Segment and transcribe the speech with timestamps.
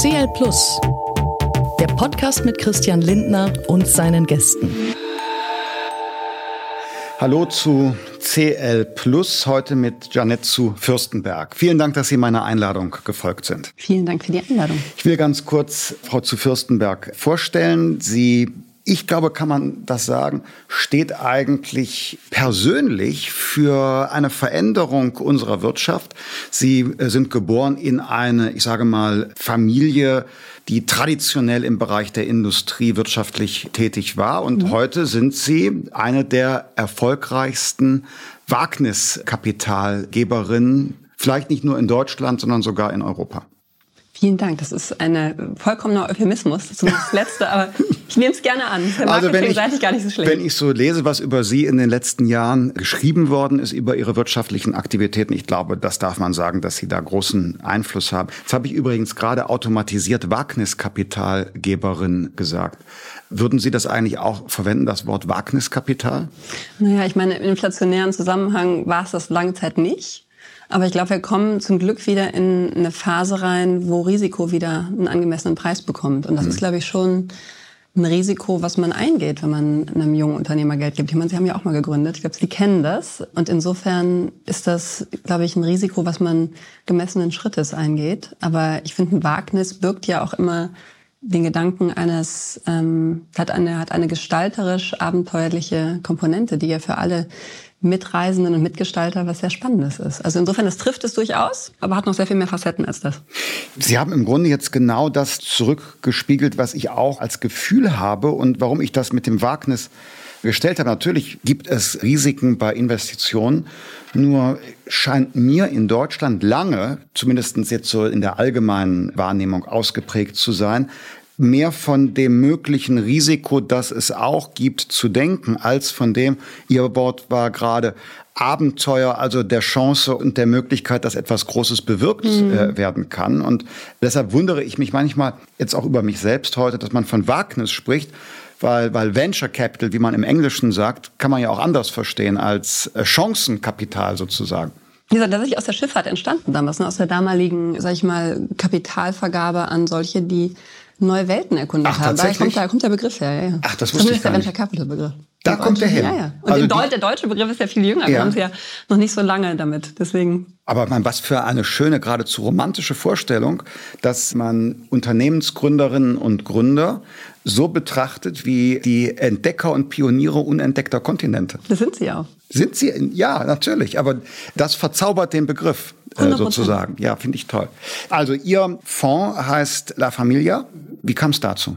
[0.00, 0.80] CL Plus,
[1.78, 4.74] der Podcast mit Christian Lindner und seinen Gästen.
[7.18, 11.54] Hallo zu CL Plus, heute mit Janette zu Fürstenberg.
[11.54, 13.74] Vielen Dank, dass Sie meiner Einladung gefolgt sind.
[13.76, 14.78] Vielen Dank für die Einladung.
[14.96, 18.00] Ich will ganz kurz Frau zu Fürstenberg vorstellen.
[18.00, 18.50] Sie
[18.90, 26.16] ich glaube, kann man das sagen, steht eigentlich persönlich für eine Veränderung unserer Wirtschaft.
[26.50, 30.26] Sie äh, sind geboren in eine, ich sage mal, Familie,
[30.68, 34.42] die traditionell im Bereich der Industrie wirtschaftlich tätig war.
[34.42, 34.70] Und mhm.
[34.70, 38.06] heute sind Sie eine der erfolgreichsten
[38.48, 43.46] Wagniskapitalgeberinnen, vielleicht nicht nur in Deutschland, sondern sogar in Europa.
[44.20, 44.58] Vielen Dank.
[44.58, 47.72] Das ist ein vollkommener Euphemismus, das das Letzte, aber
[48.06, 48.82] ich nehme es gerne an.
[49.06, 50.30] Also wenn ich, gar nicht so schlecht.
[50.30, 53.96] Wenn ich so lese, was über Sie in den letzten Jahren geschrieben worden ist, über
[53.96, 58.28] Ihre wirtschaftlichen Aktivitäten, ich glaube, das darf man sagen, dass Sie da großen Einfluss haben.
[58.42, 62.84] Jetzt habe ich übrigens gerade automatisiert Wagniskapitalgeberin gesagt.
[63.30, 66.28] Würden Sie das eigentlich auch verwenden, das Wort Wagniskapital?
[66.78, 70.26] Naja, ich meine, im inflationären Zusammenhang war es das lange Zeit nicht.
[70.68, 74.86] Aber ich glaube, wir kommen zum Glück wieder in eine Phase rein, wo Risiko wieder
[74.88, 76.26] einen angemessenen Preis bekommt.
[76.26, 76.50] Und das mhm.
[76.50, 77.28] ist, glaube ich, schon
[77.96, 81.10] ein Risiko, was man eingeht, wenn man einem jungen Unternehmer Geld gibt.
[81.10, 82.16] Ich meine, Sie haben ja auch mal gegründet.
[82.16, 83.24] Ich glaube, Sie kennen das.
[83.34, 86.50] Und insofern ist das, glaube ich, ein Risiko, was man
[86.86, 88.36] gemessenen Schrittes eingeht.
[88.40, 90.70] Aber ich finde, ein Wagnis birgt ja auch immer
[91.20, 97.26] den Gedanken eines, ähm, hat eine, hat eine gestalterisch abenteuerliche Komponente, die ja für alle
[97.82, 100.22] Mitreisenden und Mitgestalter was sehr Spannendes ist.
[100.22, 103.22] Also insofern, das trifft es durchaus, aber hat noch sehr viel mehr Facetten als das.
[103.78, 108.60] Sie haben im Grunde jetzt genau das zurückgespiegelt, was ich auch als Gefühl habe und
[108.60, 109.88] warum ich das mit dem Wagnis
[110.42, 110.88] gestellt habe.
[110.88, 113.66] Natürlich gibt es Risiken bei Investitionen,
[114.12, 120.52] nur scheint mir in Deutschland lange, zumindest jetzt so in der allgemeinen Wahrnehmung ausgeprägt zu
[120.52, 120.90] sein,
[121.40, 126.36] mehr von dem möglichen Risiko, das es auch gibt, zu denken, als von dem,
[126.68, 127.94] Ihr Wort war gerade
[128.34, 132.52] Abenteuer, also der Chance und der Möglichkeit, dass etwas Großes bewirkt mhm.
[132.52, 133.42] äh, werden kann.
[133.42, 133.64] Und
[134.00, 137.70] deshalb wundere ich mich manchmal jetzt auch über mich selbst heute, dass man von Wagnis
[137.70, 138.10] spricht,
[138.60, 142.38] weil, weil Venture Capital, wie man im Englischen sagt, kann man ja auch anders verstehen
[142.38, 144.72] als äh, Chancenkapital sozusagen.
[145.10, 146.86] Wie gesagt, das ist aus der Schifffahrt entstanden damals, ne?
[146.86, 150.54] aus der damaligen, sag ich mal, Kapitalvergabe an solche, die
[151.00, 152.16] neue Welten erkundet Ach, haben.
[152.16, 153.32] Da kommt, da kommt der Begriff her.
[153.32, 153.58] Ja, ja.
[153.62, 155.12] Ach, das wusste Zumindest ich gar der Venture Capital Begriff.
[155.42, 156.04] Da kommt der hin.
[156.04, 156.32] Ja, ja.
[156.42, 158.02] Und also Deu der deutsche Begriff ist ja viel jünger.
[158.02, 158.08] Ja.
[158.08, 158.50] Wir haben es ja
[158.90, 159.98] noch nicht so lange damit.
[159.98, 160.58] Deswegen.
[160.66, 163.62] Aber man, was für eine schöne, geradezu romantische Vorstellung,
[164.02, 167.02] dass man Unternehmensgründerinnen und Gründer
[167.44, 171.58] so betrachtet wie die Entdecker und Pioniere unentdeckter Kontinente.
[171.68, 172.26] Das sind sie auch.
[172.50, 172.92] Sind sie?
[173.14, 173.98] Ja, natürlich.
[173.98, 174.16] Aber
[174.56, 176.96] das verzaubert den Begriff äh, sozusagen.
[176.98, 177.68] Ja, finde ich toll.
[178.10, 180.66] Also Ihr Fonds heißt La Familia.
[181.02, 181.76] Wie kam es dazu?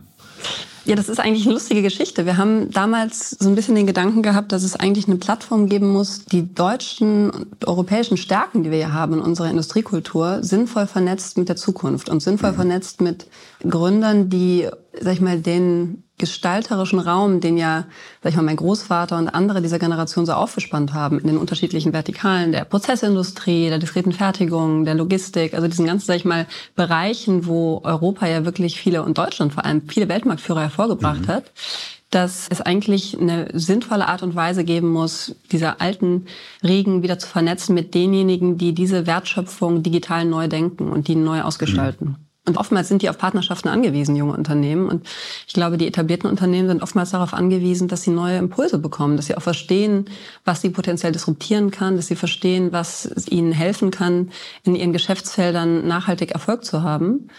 [0.86, 2.26] Ja, das ist eigentlich eine lustige Geschichte.
[2.26, 5.88] Wir haben damals so ein bisschen den Gedanken gehabt, dass es eigentlich eine Plattform geben
[5.88, 11.38] muss, die deutschen und europäischen Stärken, die wir hier haben in unserer Industriekultur, sinnvoll vernetzt
[11.38, 12.56] mit der Zukunft und sinnvoll mhm.
[12.56, 13.28] vernetzt mit
[13.62, 14.68] Gründern, die,
[15.00, 17.84] sag ich mal, den gestalterischen Raum, den ja,
[18.22, 21.92] sag ich mal, mein Großvater und andere dieser Generation so aufgespannt haben, in den unterschiedlichen
[21.92, 26.48] Vertikalen der Prozessindustrie, der diskreten Fertigung, der Logistik, also diesen ganzen, sag ich mal,
[26.78, 31.28] Bereichen, wo Europa ja wirklich viele und Deutschland vor allem viele Weltmarktführer hervorgebracht mhm.
[31.28, 31.52] hat,
[32.10, 36.28] dass es eigentlich eine sinnvolle Art und Weise geben muss, diese alten
[36.64, 41.42] Regen wieder zu vernetzen mit denjenigen, die diese Wertschöpfung digital neu denken und die neu
[41.42, 42.08] ausgestalten.
[42.08, 42.33] Mhm.
[42.46, 44.90] Und oftmals sind die auf Partnerschaften angewiesen, junge Unternehmen.
[44.90, 45.08] Und
[45.48, 49.28] ich glaube, die etablierten Unternehmen sind oftmals darauf angewiesen, dass sie neue Impulse bekommen, dass
[49.28, 50.06] sie auch verstehen,
[50.44, 54.32] was sie potenziell disruptieren kann, dass sie verstehen, was ihnen helfen kann,
[54.64, 57.30] in ihren Geschäftsfeldern nachhaltig Erfolg zu haben.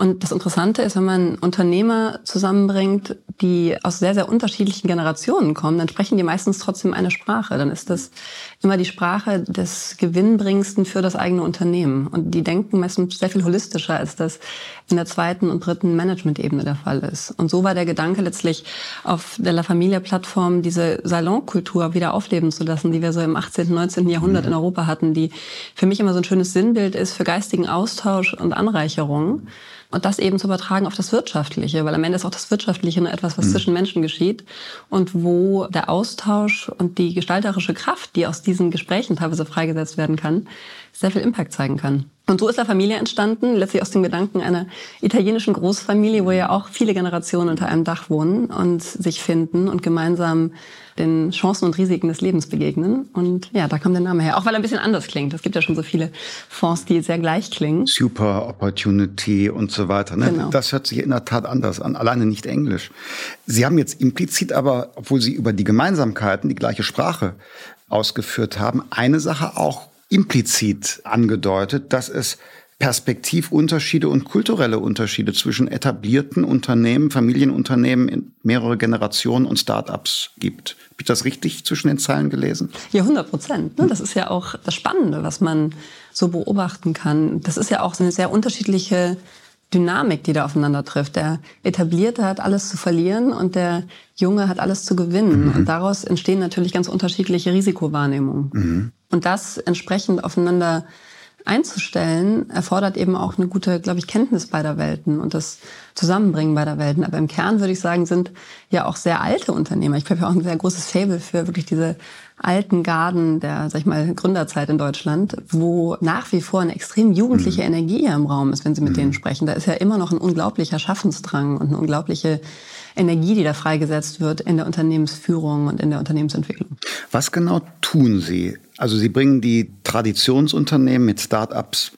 [0.00, 5.76] Und das Interessante ist, wenn man Unternehmer zusammenbringt, die aus sehr, sehr unterschiedlichen Generationen kommen,
[5.76, 7.58] dann sprechen die meistens trotzdem eine Sprache.
[7.58, 8.10] Dann ist das
[8.62, 12.06] immer die Sprache des Gewinnbringendsten für das eigene Unternehmen.
[12.06, 14.40] Und die denken meistens sehr viel holistischer, als das
[14.88, 17.32] in der zweiten und dritten Management-Ebene der Fall ist.
[17.32, 18.64] Und so war der Gedanke letztlich
[19.04, 23.68] auf der La Familia-Plattform diese Salonkultur wieder aufleben zu lassen, die wir so im 18.,
[23.68, 24.08] 19.
[24.08, 25.30] Jahrhundert in Europa hatten, die
[25.74, 29.42] für mich immer so ein schönes Sinnbild ist für geistigen Austausch und Anreicherung.
[29.90, 33.00] Und das eben zu übertragen auf das Wirtschaftliche, weil am Ende ist auch das Wirtschaftliche
[33.00, 33.50] nur etwas, was mhm.
[33.50, 34.44] zwischen Menschen geschieht
[34.88, 40.16] und wo der Austausch und die gestalterische Kraft, die aus diesen Gesprächen teilweise freigesetzt werden
[40.16, 40.46] kann,
[40.92, 42.06] sehr viel Impact zeigen kann.
[42.26, 44.66] Und so ist eine Familie entstanden, letztlich aus dem Gedanken einer
[45.00, 49.82] italienischen Großfamilie, wo ja auch viele Generationen unter einem Dach wohnen und sich finden und
[49.82, 50.52] gemeinsam
[50.96, 53.08] den Chancen und Risiken des Lebens begegnen.
[53.14, 54.36] Und ja, da kommt der Name her.
[54.36, 55.34] Auch weil er ein bisschen anders klingt.
[55.34, 56.12] Es gibt ja schon so viele
[56.48, 57.86] Fonds, die sehr gleich klingen.
[57.86, 60.16] Super Opportunity und so weiter.
[60.16, 60.30] Ne?
[60.30, 60.50] Genau.
[60.50, 61.96] Das hört sich in der Tat anders an.
[61.96, 62.92] Alleine nicht Englisch.
[63.46, 67.34] Sie haben jetzt implizit aber, obwohl Sie über die Gemeinsamkeiten die gleiche Sprache
[67.88, 72.36] ausgeführt haben, eine Sache auch implizit angedeutet, dass es
[72.80, 80.76] Perspektivunterschiede und kulturelle Unterschiede zwischen etablierten Unternehmen, Familienunternehmen in mehrere Generationen und Start-ups gibt.
[80.86, 82.70] Habe ich das richtig zwischen den Zeilen gelesen?
[82.90, 83.78] Ja, 100 Prozent.
[83.78, 83.86] Ne?
[83.86, 85.74] Das ist ja auch das Spannende, was man
[86.10, 87.42] so beobachten kann.
[87.42, 89.18] Das ist ja auch so eine sehr unterschiedliche
[89.72, 91.16] Dynamik, die da aufeinander trifft.
[91.16, 93.84] Der Etablierte hat alles zu verlieren und der
[94.16, 95.46] Junge hat alles zu gewinnen.
[95.46, 95.52] Mhm.
[95.54, 98.50] Und daraus entstehen natürlich ganz unterschiedliche Risikowahrnehmungen.
[98.52, 98.92] Mhm.
[99.10, 100.84] Und das entsprechend aufeinander
[101.44, 105.58] einzustellen, erfordert eben auch eine gute, glaube ich, Kenntnis beider Welten und das
[105.94, 107.04] Zusammenbringen beider Welten.
[107.04, 108.30] Aber im Kern würde ich sagen, sind
[108.70, 109.96] ja auch sehr alte Unternehmer.
[109.96, 111.96] Ich habe ja auch ein sehr großes Fable für wirklich diese
[112.42, 117.12] alten Garden der, sag ich mal, Gründerzeit in Deutschland, wo nach wie vor eine extrem
[117.12, 117.66] jugendliche mhm.
[117.74, 118.96] Energie im Raum ist, wenn Sie mit mhm.
[118.96, 119.46] denen sprechen.
[119.46, 122.40] Da ist ja immer noch ein unglaublicher Schaffensdrang und eine unglaubliche
[122.96, 126.76] Energie, die da freigesetzt wird in der Unternehmensführung und in der Unternehmensentwicklung.
[127.10, 128.56] Was genau tun Sie?
[128.80, 131.92] Also Sie bringen die Traditionsunternehmen mit Start-ups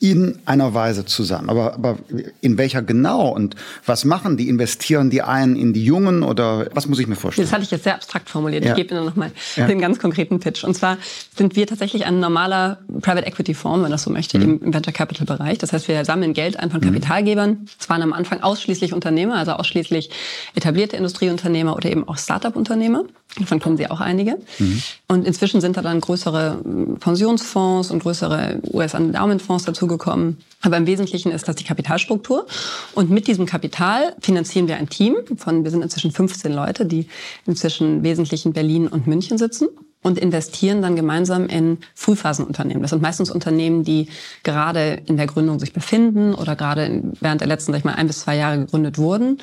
[0.00, 1.50] in einer Weise zusammen.
[1.50, 1.98] Aber, aber
[2.40, 3.54] in welcher genau und
[3.84, 4.48] was machen die?
[4.48, 7.46] Investieren die einen in die Jungen oder was muss ich mir vorstellen?
[7.46, 8.64] Das hatte ich jetzt sehr abstrakt formuliert.
[8.64, 8.70] Ja.
[8.70, 9.66] Ich gebe Ihnen nochmal ja.
[9.66, 10.64] den ganz konkreten Pitch.
[10.64, 10.96] Und zwar
[11.36, 14.60] sind wir tatsächlich ein normaler Private Equity Fonds, wenn man das so möchte, mhm.
[14.62, 15.58] im Venture Capital Bereich.
[15.58, 16.86] Das heißt, wir sammeln Geld ein von mhm.
[16.86, 17.66] Kapitalgebern.
[17.78, 20.08] Es waren am Anfang ausschließlich Unternehmer, also ausschließlich
[20.54, 23.04] etablierte Industrieunternehmer oder eben auch Start-up-Unternehmer.
[23.38, 24.38] Davon kommen sie auch einige.
[24.58, 24.82] Mhm.
[25.08, 26.58] Und inzwischen sind da dann größere
[26.98, 30.38] Pensionsfonds und größere US-Endowment-Fonds dazu dazugekommen.
[30.62, 32.46] Aber im Wesentlichen ist das die Kapitalstruktur.
[32.94, 37.08] Und mit diesem Kapital finanzieren wir ein Team von, wir sind inzwischen 15 Leute, die
[37.46, 39.68] inzwischen wesentlich in Berlin und München sitzen
[40.02, 42.82] und investieren dann gemeinsam in Frühphasenunternehmen.
[42.82, 44.08] Das sind meistens Unternehmen, die
[44.42, 48.06] gerade in der Gründung sich befinden oder gerade während der letzten, sag ich mal, ein
[48.06, 49.38] bis zwei Jahre gegründet wurden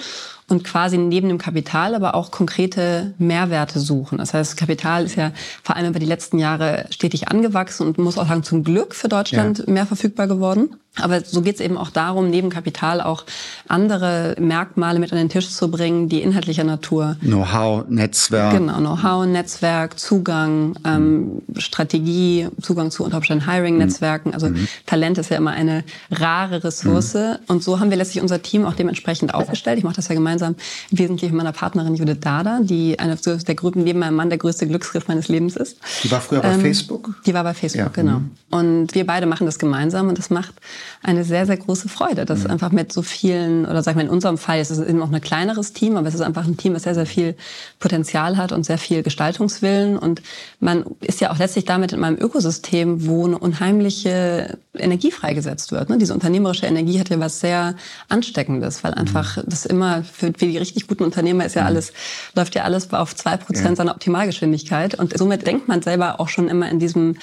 [0.49, 4.17] und quasi neben dem Kapital aber auch konkrete Mehrwerte suchen.
[4.17, 8.17] Das heißt, Kapital ist ja vor allem über die letzten Jahre stetig angewachsen und muss
[8.17, 9.65] auch sagen, zum Glück für Deutschland ja.
[9.67, 10.69] mehr verfügbar geworden.
[10.99, 13.23] Aber so geht es eben auch darum, neben Kapital auch
[13.67, 17.17] andere Merkmale mit an den Tisch zu bringen, die inhaltlicher Natur.
[17.21, 18.57] Know-how, Netzwerk.
[18.57, 24.33] Genau, Know-how, Netzwerk, Zugang, ähm, Strategie, Zugang zu unter Umständen Hiring-Netzwerken.
[24.33, 24.67] Also mhm.
[24.85, 27.13] Talent ist ja immer eine rare Ressource.
[27.13, 27.37] Mhm.
[27.47, 29.77] Und so haben wir letztlich unser Team auch dementsprechend aufgestellt.
[29.77, 30.55] Ich mache das ja gemeinsam im
[30.91, 34.67] Wesentlichen mit meiner Partnerin Judith Dada, die eine der Gruppen neben meinem Mann der größte
[34.67, 35.77] Glücksgriff meines Lebens ist.
[36.03, 37.15] Die war früher bei ähm, Facebook?
[37.25, 37.91] Die war bei Facebook, ja.
[37.93, 38.19] genau.
[38.19, 38.31] Mhm.
[38.49, 40.53] Und wir beide machen das gemeinsam und das macht
[41.03, 42.51] eine sehr, sehr große Freude, dass mhm.
[42.51, 45.11] einfach mit so vielen, oder sag ich mal, in unserem Fall ist es eben auch
[45.11, 47.35] ein kleineres Team, aber es ist einfach ein Team, das sehr, sehr viel
[47.79, 49.97] Potenzial hat und sehr viel Gestaltungswillen.
[49.97, 50.21] Und
[50.59, 55.89] man ist ja auch letztlich damit in meinem Ökosystem, wo eine unheimliche Energie freigesetzt wird.
[55.89, 55.97] Ne?
[55.97, 57.75] Diese unternehmerische Energie hat ja was sehr
[58.09, 59.43] Ansteckendes, weil einfach mhm.
[59.47, 61.67] das immer für, für die richtig guten Unternehmer ist ja mhm.
[61.67, 61.93] alles,
[62.35, 64.95] läuft ja alles auf zwei Prozent seiner Optimalgeschwindigkeit.
[64.95, 67.17] Und somit denkt man selber auch schon immer in diesem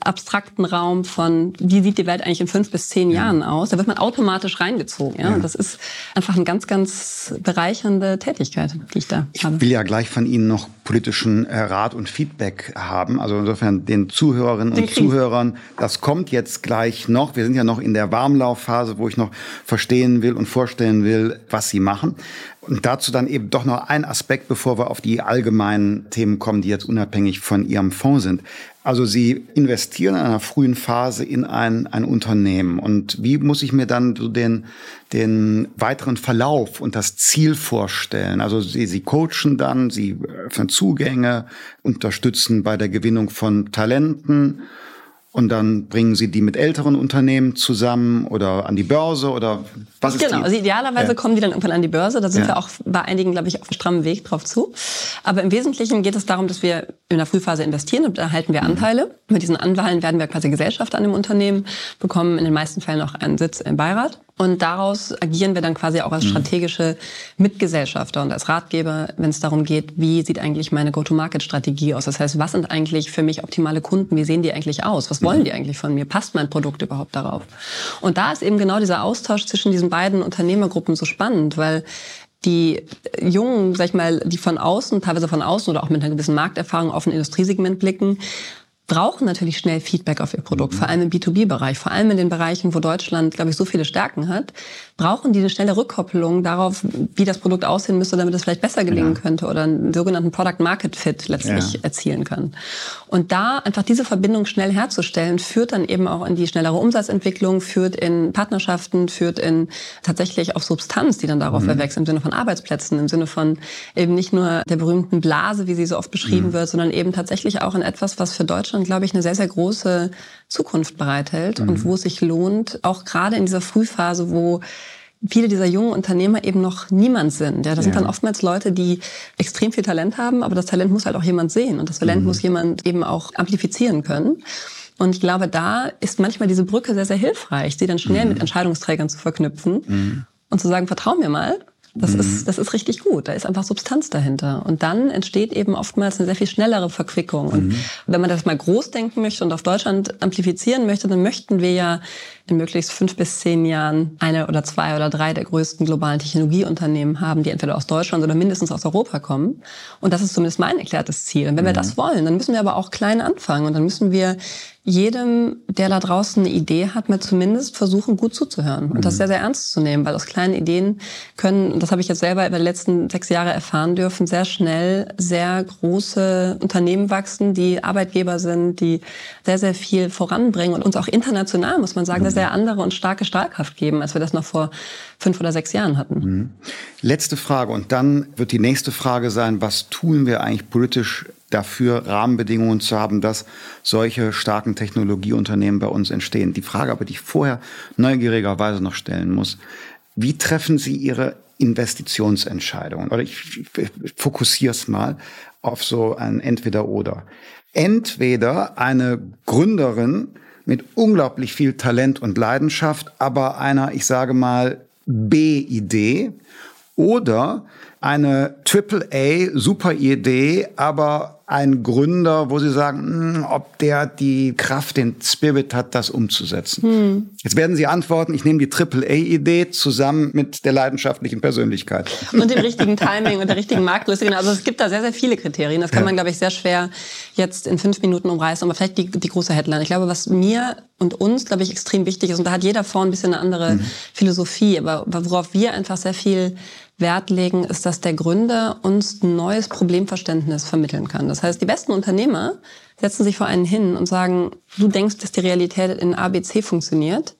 [0.00, 3.22] abstrakten Raum von, wie sieht die Welt eigentlich in fünf bis zehn ja.
[3.22, 5.20] Jahren aus, da wird man automatisch reingezogen.
[5.20, 5.30] Ja?
[5.30, 5.34] ja.
[5.34, 5.78] Und das ist
[6.14, 9.56] einfach eine ganz, ganz bereichernde Tätigkeit, die ich da ich habe.
[9.56, 13.20] Ich will ja gleich von Ihnen noch politischen äh, Rat und Feedback haben.
[13.20, 14.90] Also insofern den Zuhörerinnen und.
[14.90, 17.36] Zuhörern, das kommt jetzt gleich noch.
[17.36, 19.30] Wir sind ja noch in der Warmlaufphase, wo ich noch
[19.64, 22.16] verstehen will und vorstellen will, was Sie machen.
[22.62, 26.62] Und dazu dann eben doch noch ein Aspekt, bevor wir auf die allgemeinen Themen kommen,
[26.62, 28.42] die jetzt unabhängig von Ihrem Fonds sind.
[28.84, 32.80] Also Sie investieren in einer frühen Phase in ein, ein Unternehmen.
[32.80, 34.64] Und wie muss ich mir dann so den,
[35.12, 38.40] den weiteren Verlauf und das Ziel vorstellen?
[38.40, 41.46] Also Sie, Sie coachen dann, Sie öffnen Zugänge,
[41.82, 44.62] unterstützen bei der Gewinnung von Talenten
[45.34, 49.64] und dann bringen Sie die mit älteren Unternehmen zusammen oder an die Börse oder
[50.02, 51.14] was ist Genau, also idealerweise ja.
[51.14, 52.20] kommen die dann irgendwann an die Börse.
[52.20, 52.48] Da sind ja.
[52.48, 54.74] wir auch bei einigen, glaube ich, auf einem strammen Weg drauf zu.
[55.24, 58.60] Aber im Wesentlichen geht es darum, dass wir in der Frühphase investieren und erhalten wir
[58.60, 58.72] mhm.
[58.72, 59.06] Anteile.
[59.06, 59.32] Mhm.
[59.32, 61.64] Mit diesen Anteilen werden wir quasi Gesellschaft an dem Unternehmen,
[61.98, 64.20] bekommen in den meisten Fällen auch einen Sitz im Beirat.
[64.38, 66.30] Und daraus agieren wir dann quasi auch als mhm.
[66.30, 66.96] strategische
[67.36, 72.06] Mitgesellschafter und als Ratgeber, wenn es darum geht, wie sieht eigentlich meine Go-to-Market-Strategie aus?
[72.06, 74.16] Das heißt, was sind eigentlich für mich optimale Kunden?
[74.16, 75.10] Wie sehen die eigentlich aus?
[75.10, 75.44] Was wollen mhm.
[75.44, 76.06] die eigentlich von mir?
[76.06, 77.42] Passt mein Produkt überhaupt darauf?
[78.00, 81.84] Und da ist eben genau dieser Austausch zwischen diesen beiden Unternehmergruppen so spannend, weil
[82.44, 82.84] die
[83.20, 86.34] Jungen, sag ich mal, die von außen, teilweise von außen oder auch mit einer gewissen
[86.34, 88.18] Markterfahrung auf ein Industriesegment blicken,
[88.92, 90.78] brauchen natürlich schnell Feedback auf ihr Produkt, mhm.
[90.78, 93.86] vor allem im B2B-Bereich, vor allem in den Bereichen, wo Deutschland, glaube ich, so viele
[93.86, 94.52] Stärken hat,
[94.98, 96.84] brauchen die eine schnelle Rückkopplung darauf,
[97.14, 99.20] wie das Produkt aussehen müsste, damit es vielleicht besser gelingen ja.
[99.20, 101.80] könnte oder einen sogenannten Product Market Fit letztlich ja.
[101.82, 102.54] erzielen kann.
[103.08, 107.62] Und da einfach diese Verbindung schnell herzustellen, führt dann eben auch in die schnellere Umsatzentwicklung,
[107.62, 109.68] führt in Partnerschaften, führt in
[110.02, 111.70] tatsächlich auf Substanz, die dann darauf mhm.
[111.70, 113.58] erwächst, im Sinne von Arbeitsplätzen, im Sinne von
[113.96, 116.52] eben nicht nur der berühmten Blase, wie sie so oft beschrieben mhm.
[116.52, 119.48] wird, sondern eben tatsächlich auch in etwas, was für Deutschland, glaube ich, eine sehr, sehr
[119.48, 120.10] große
[120.48, 121.68] Zukunft bereithält mhm.
[121.68, 124.60] und wo es sich lohnt, auch gerade in dieser Frühphase, wo
[125.26, 127.66] viele dieser jungen Unternehmer eben noch niemand sind.
[127.66, 127.92] Ja, das ja.
[127.92, 129.00] sind dann oftmals Leute, die
[129.38, 132.22] extrem viel Talent haben, aber das Talent muss halt auch jemand sehen und das Talent
[132.22, 132.26] mhm.
[132.26, 134.42] muss jemand eben auch amplifizieren können.
[134.98, 138.32] Und ich glaube, da ist manchmal diese Brücke sehr, sehr hilfreich, sie dann schnell mhm.
[138.32, 140.26] mit Entscheidungsträgern zu verknüpfen mhm.
[140.50, 141.58] und zu sagen, vertrau mir mal,
[141.94, 142.20] das, mhm.
[142.20, 143.28] ist, das ist richtig gut.
[143.28, 144.64] Da ist einfach Substanz dahinter.
[144.64, 147.48] Und dann entsteht eben oftmals eine sehr viel schnellere Verquickung.
[147.48, 147.74] Und mhm.
[148.06, 151.72] wenn man das mal groß denken möchte und auf Deutschland amplifizieren möchte, dann möchten wir
[151.72, 152.00] ja
[152.48, 157.20] in möglichst fünf bis zehn Jahren eine oder zwei oder drei der größten globalen Technologieunternehmen
[157.20, 159.62] haben, die entweder aus Deutschland oder mindestens aus Europa kommen.
[160.00, 161.48] Und das ist zumindest mein erklärtes Ziel.
[161.48, 161.68] Und wenn mhm.
[161.68, 163.66] wir das wollen, dann müssen wir aber auch klein anfangen.
[163.66, 164.36] Und dann müssen wir
[164.84, 169.00] jedem, der da draußen eine Idee hat, mal zumindest versuchen, gut zuzuhören und mhm.
[169.00, 171.00] das sehr, sehr ernst zu nehmen, weil aus kleinen Ideen
[171.36, 175.14] können, das habe ich jetzt selber über die letzten sechs Jahre erfahren dürfen, sehr schnell
[175.18, 179.02] sehr große Unternehmen wachsen, die Arbeitgeber sind, die
[179.46, 182.26] sehr, sehr viel voranbringen und uns auch international, muss man sagen, mhm.
[182.34, 184.70] Sehr andere und starke Strahlkraft geben, als wir das noch vor
[185.18, 186.20] fünf oder sechs Jahren hatten.
[186.20, 186.50] Mhm.
[187.00, 192.06] Letzte Frage und dann wird die nächste Frage sein, was tun wir eigentlich politisch dafür
[192.06, 193.44] Rahmenbedingungen zu haben, dass
[193.82, 196.54] solche starken Technologieunternehmen bei uns entstehen.
[196.54, 197.60] Die Frage aber, die ich vorher
[197.96, 199.58] neugierigerweise noch stellen muss,
[200.16, 203.08] wie treffen Sie Ihre Investitionsentscheidungen?
[203.08, 203.64] Oder ich
[204.16, 205.16] fokussiere es mal
[205.62, 207.22] auf so ein Entweder-Oder.
[207.72, 210.28] Entweder eine Gründerin
[210.64, 216.32] mit unglaublich viel Talent und Leidenschaft, aber einer, ich sage mal, B-Idee
[216.96, 217.64] oder
[218.00, 224.96] eine Triple-A, super Idee, aber ein Gründer, wo Sie sagen, hm, ob der die Kraft,
[224.96, 226.82] den Spirit hat, das umzusetzen?
[226.82, 227.30] Hm.
[227.42, 232.10] Jetzt werden Sie antworten, ich nehme die Triple-A-Idee zusammen mit der leidenschaftlichen Persönlichkeit.
[232.32, 234.24] Und dem richtigen Timing und der richtigen Marktgröße.
[234.24, 234.38] Genau.
[234.38, 235.82] Also es gibt da sehr, sehr viele Kriterien.
[235.82, 236.06] Das kann ja.
[236.06, 236.88] man, glaube ich, sehr schwer
[237.34, 238.66] jetzt in fünf Minuten umreißen.
[238.66, 239.82] Aber vielleicht die, die große Headline.
[239.82, 242.84] Ich glaube, was mir und uns, glaube ich, extrem wichtig ist, und da hat jeder
[242.84, 243.84] Fonds ein bisschen eine andere mhm.
[244.14, 246.56] Philosophie, aber worauf wir einfach sehr viel
[246.98, 251.28] Wert legen, ist, dass der Gründer uns ein neues Problemverständnis vermitteln kann.
[251.28, 252.58] Das heißt, die besten Unternehmer
[253.00, 257.34] setzen sich vor einen hin und sagen, du denkst, dass die Realität in ABC funktioniert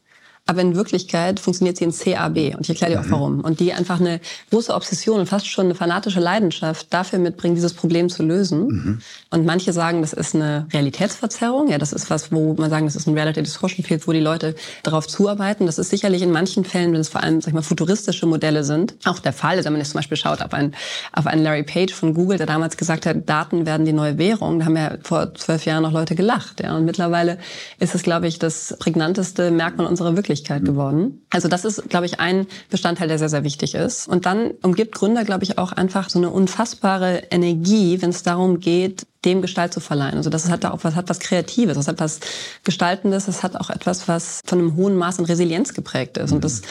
[0.44, 2.56] aber in Wirklichkeit funktioniert sie in CAB.
[2.56, 3.10] Und ich erkläre dir auch mhm.
[3.12, 3.40] warum.
[3.40, 4.20] Und die einfach eine
[4.50, 8.66] große Obsession und fast schon eine fanatische Leidenschaft dafür mitbringen, dieses Problem zu lösen.
[8.66, 8.98] Mhm.
[9.30, 11.68] Und manche sagen, das ist eine Realitätsverzerrung.
[11.68, 14.20] Ja, das ist was, wo man sagen, das ist ein Reality Distortion Field, wo die
[14.20, 15.66] Leute darauf zuarbeiten.
[15.66, 18.64] Das ist sicherlich in manchen Fällen, wenn es vor allem, sag ich mal, futuristische Modelle
[18.64, 19.56] sind, auch der Fall.
[19.56, 20.74] Also wenn man jetzt zum Beispiel schaut auf einen,
[21.12, 24.58] auf einen Larry Page von Google, der damals gesagt hat, Daten werden die neue Währung.
[24.58, 26.60] Da haben ja vor zwölf Jahren noch Leute gelacht.
[26.60, 26.76] Ja.
[26.76, 27.38] Und mittlerweile
[27.78, 30.32] ist es, glaube ich, das prägnanteste Merkmal unserer Wirklichkeit.
[30.42, 31.22] Wirklichkeit geworden.
[31.30, 34.08] Also das ist, glaube ich, ein Bestandteil, der sehr, sehr wichtig ist.
[34.08, 38.60] Und dann umgibt Gründer, glaube ich, auch einfach so eine unfassbare Energie, wenn es darum
[38.60, 40.16] geht, dem Gestalt zu verleihen.
[40.16, 42.18] Also das hat da auch was, hat was Kreatives, das hat was
[42.64, 46.32] Gestaltendes, das hat auch etwas, was von einem hohen Maß an Resilienz geprägt ist.
[46.32, 46.62] Und das,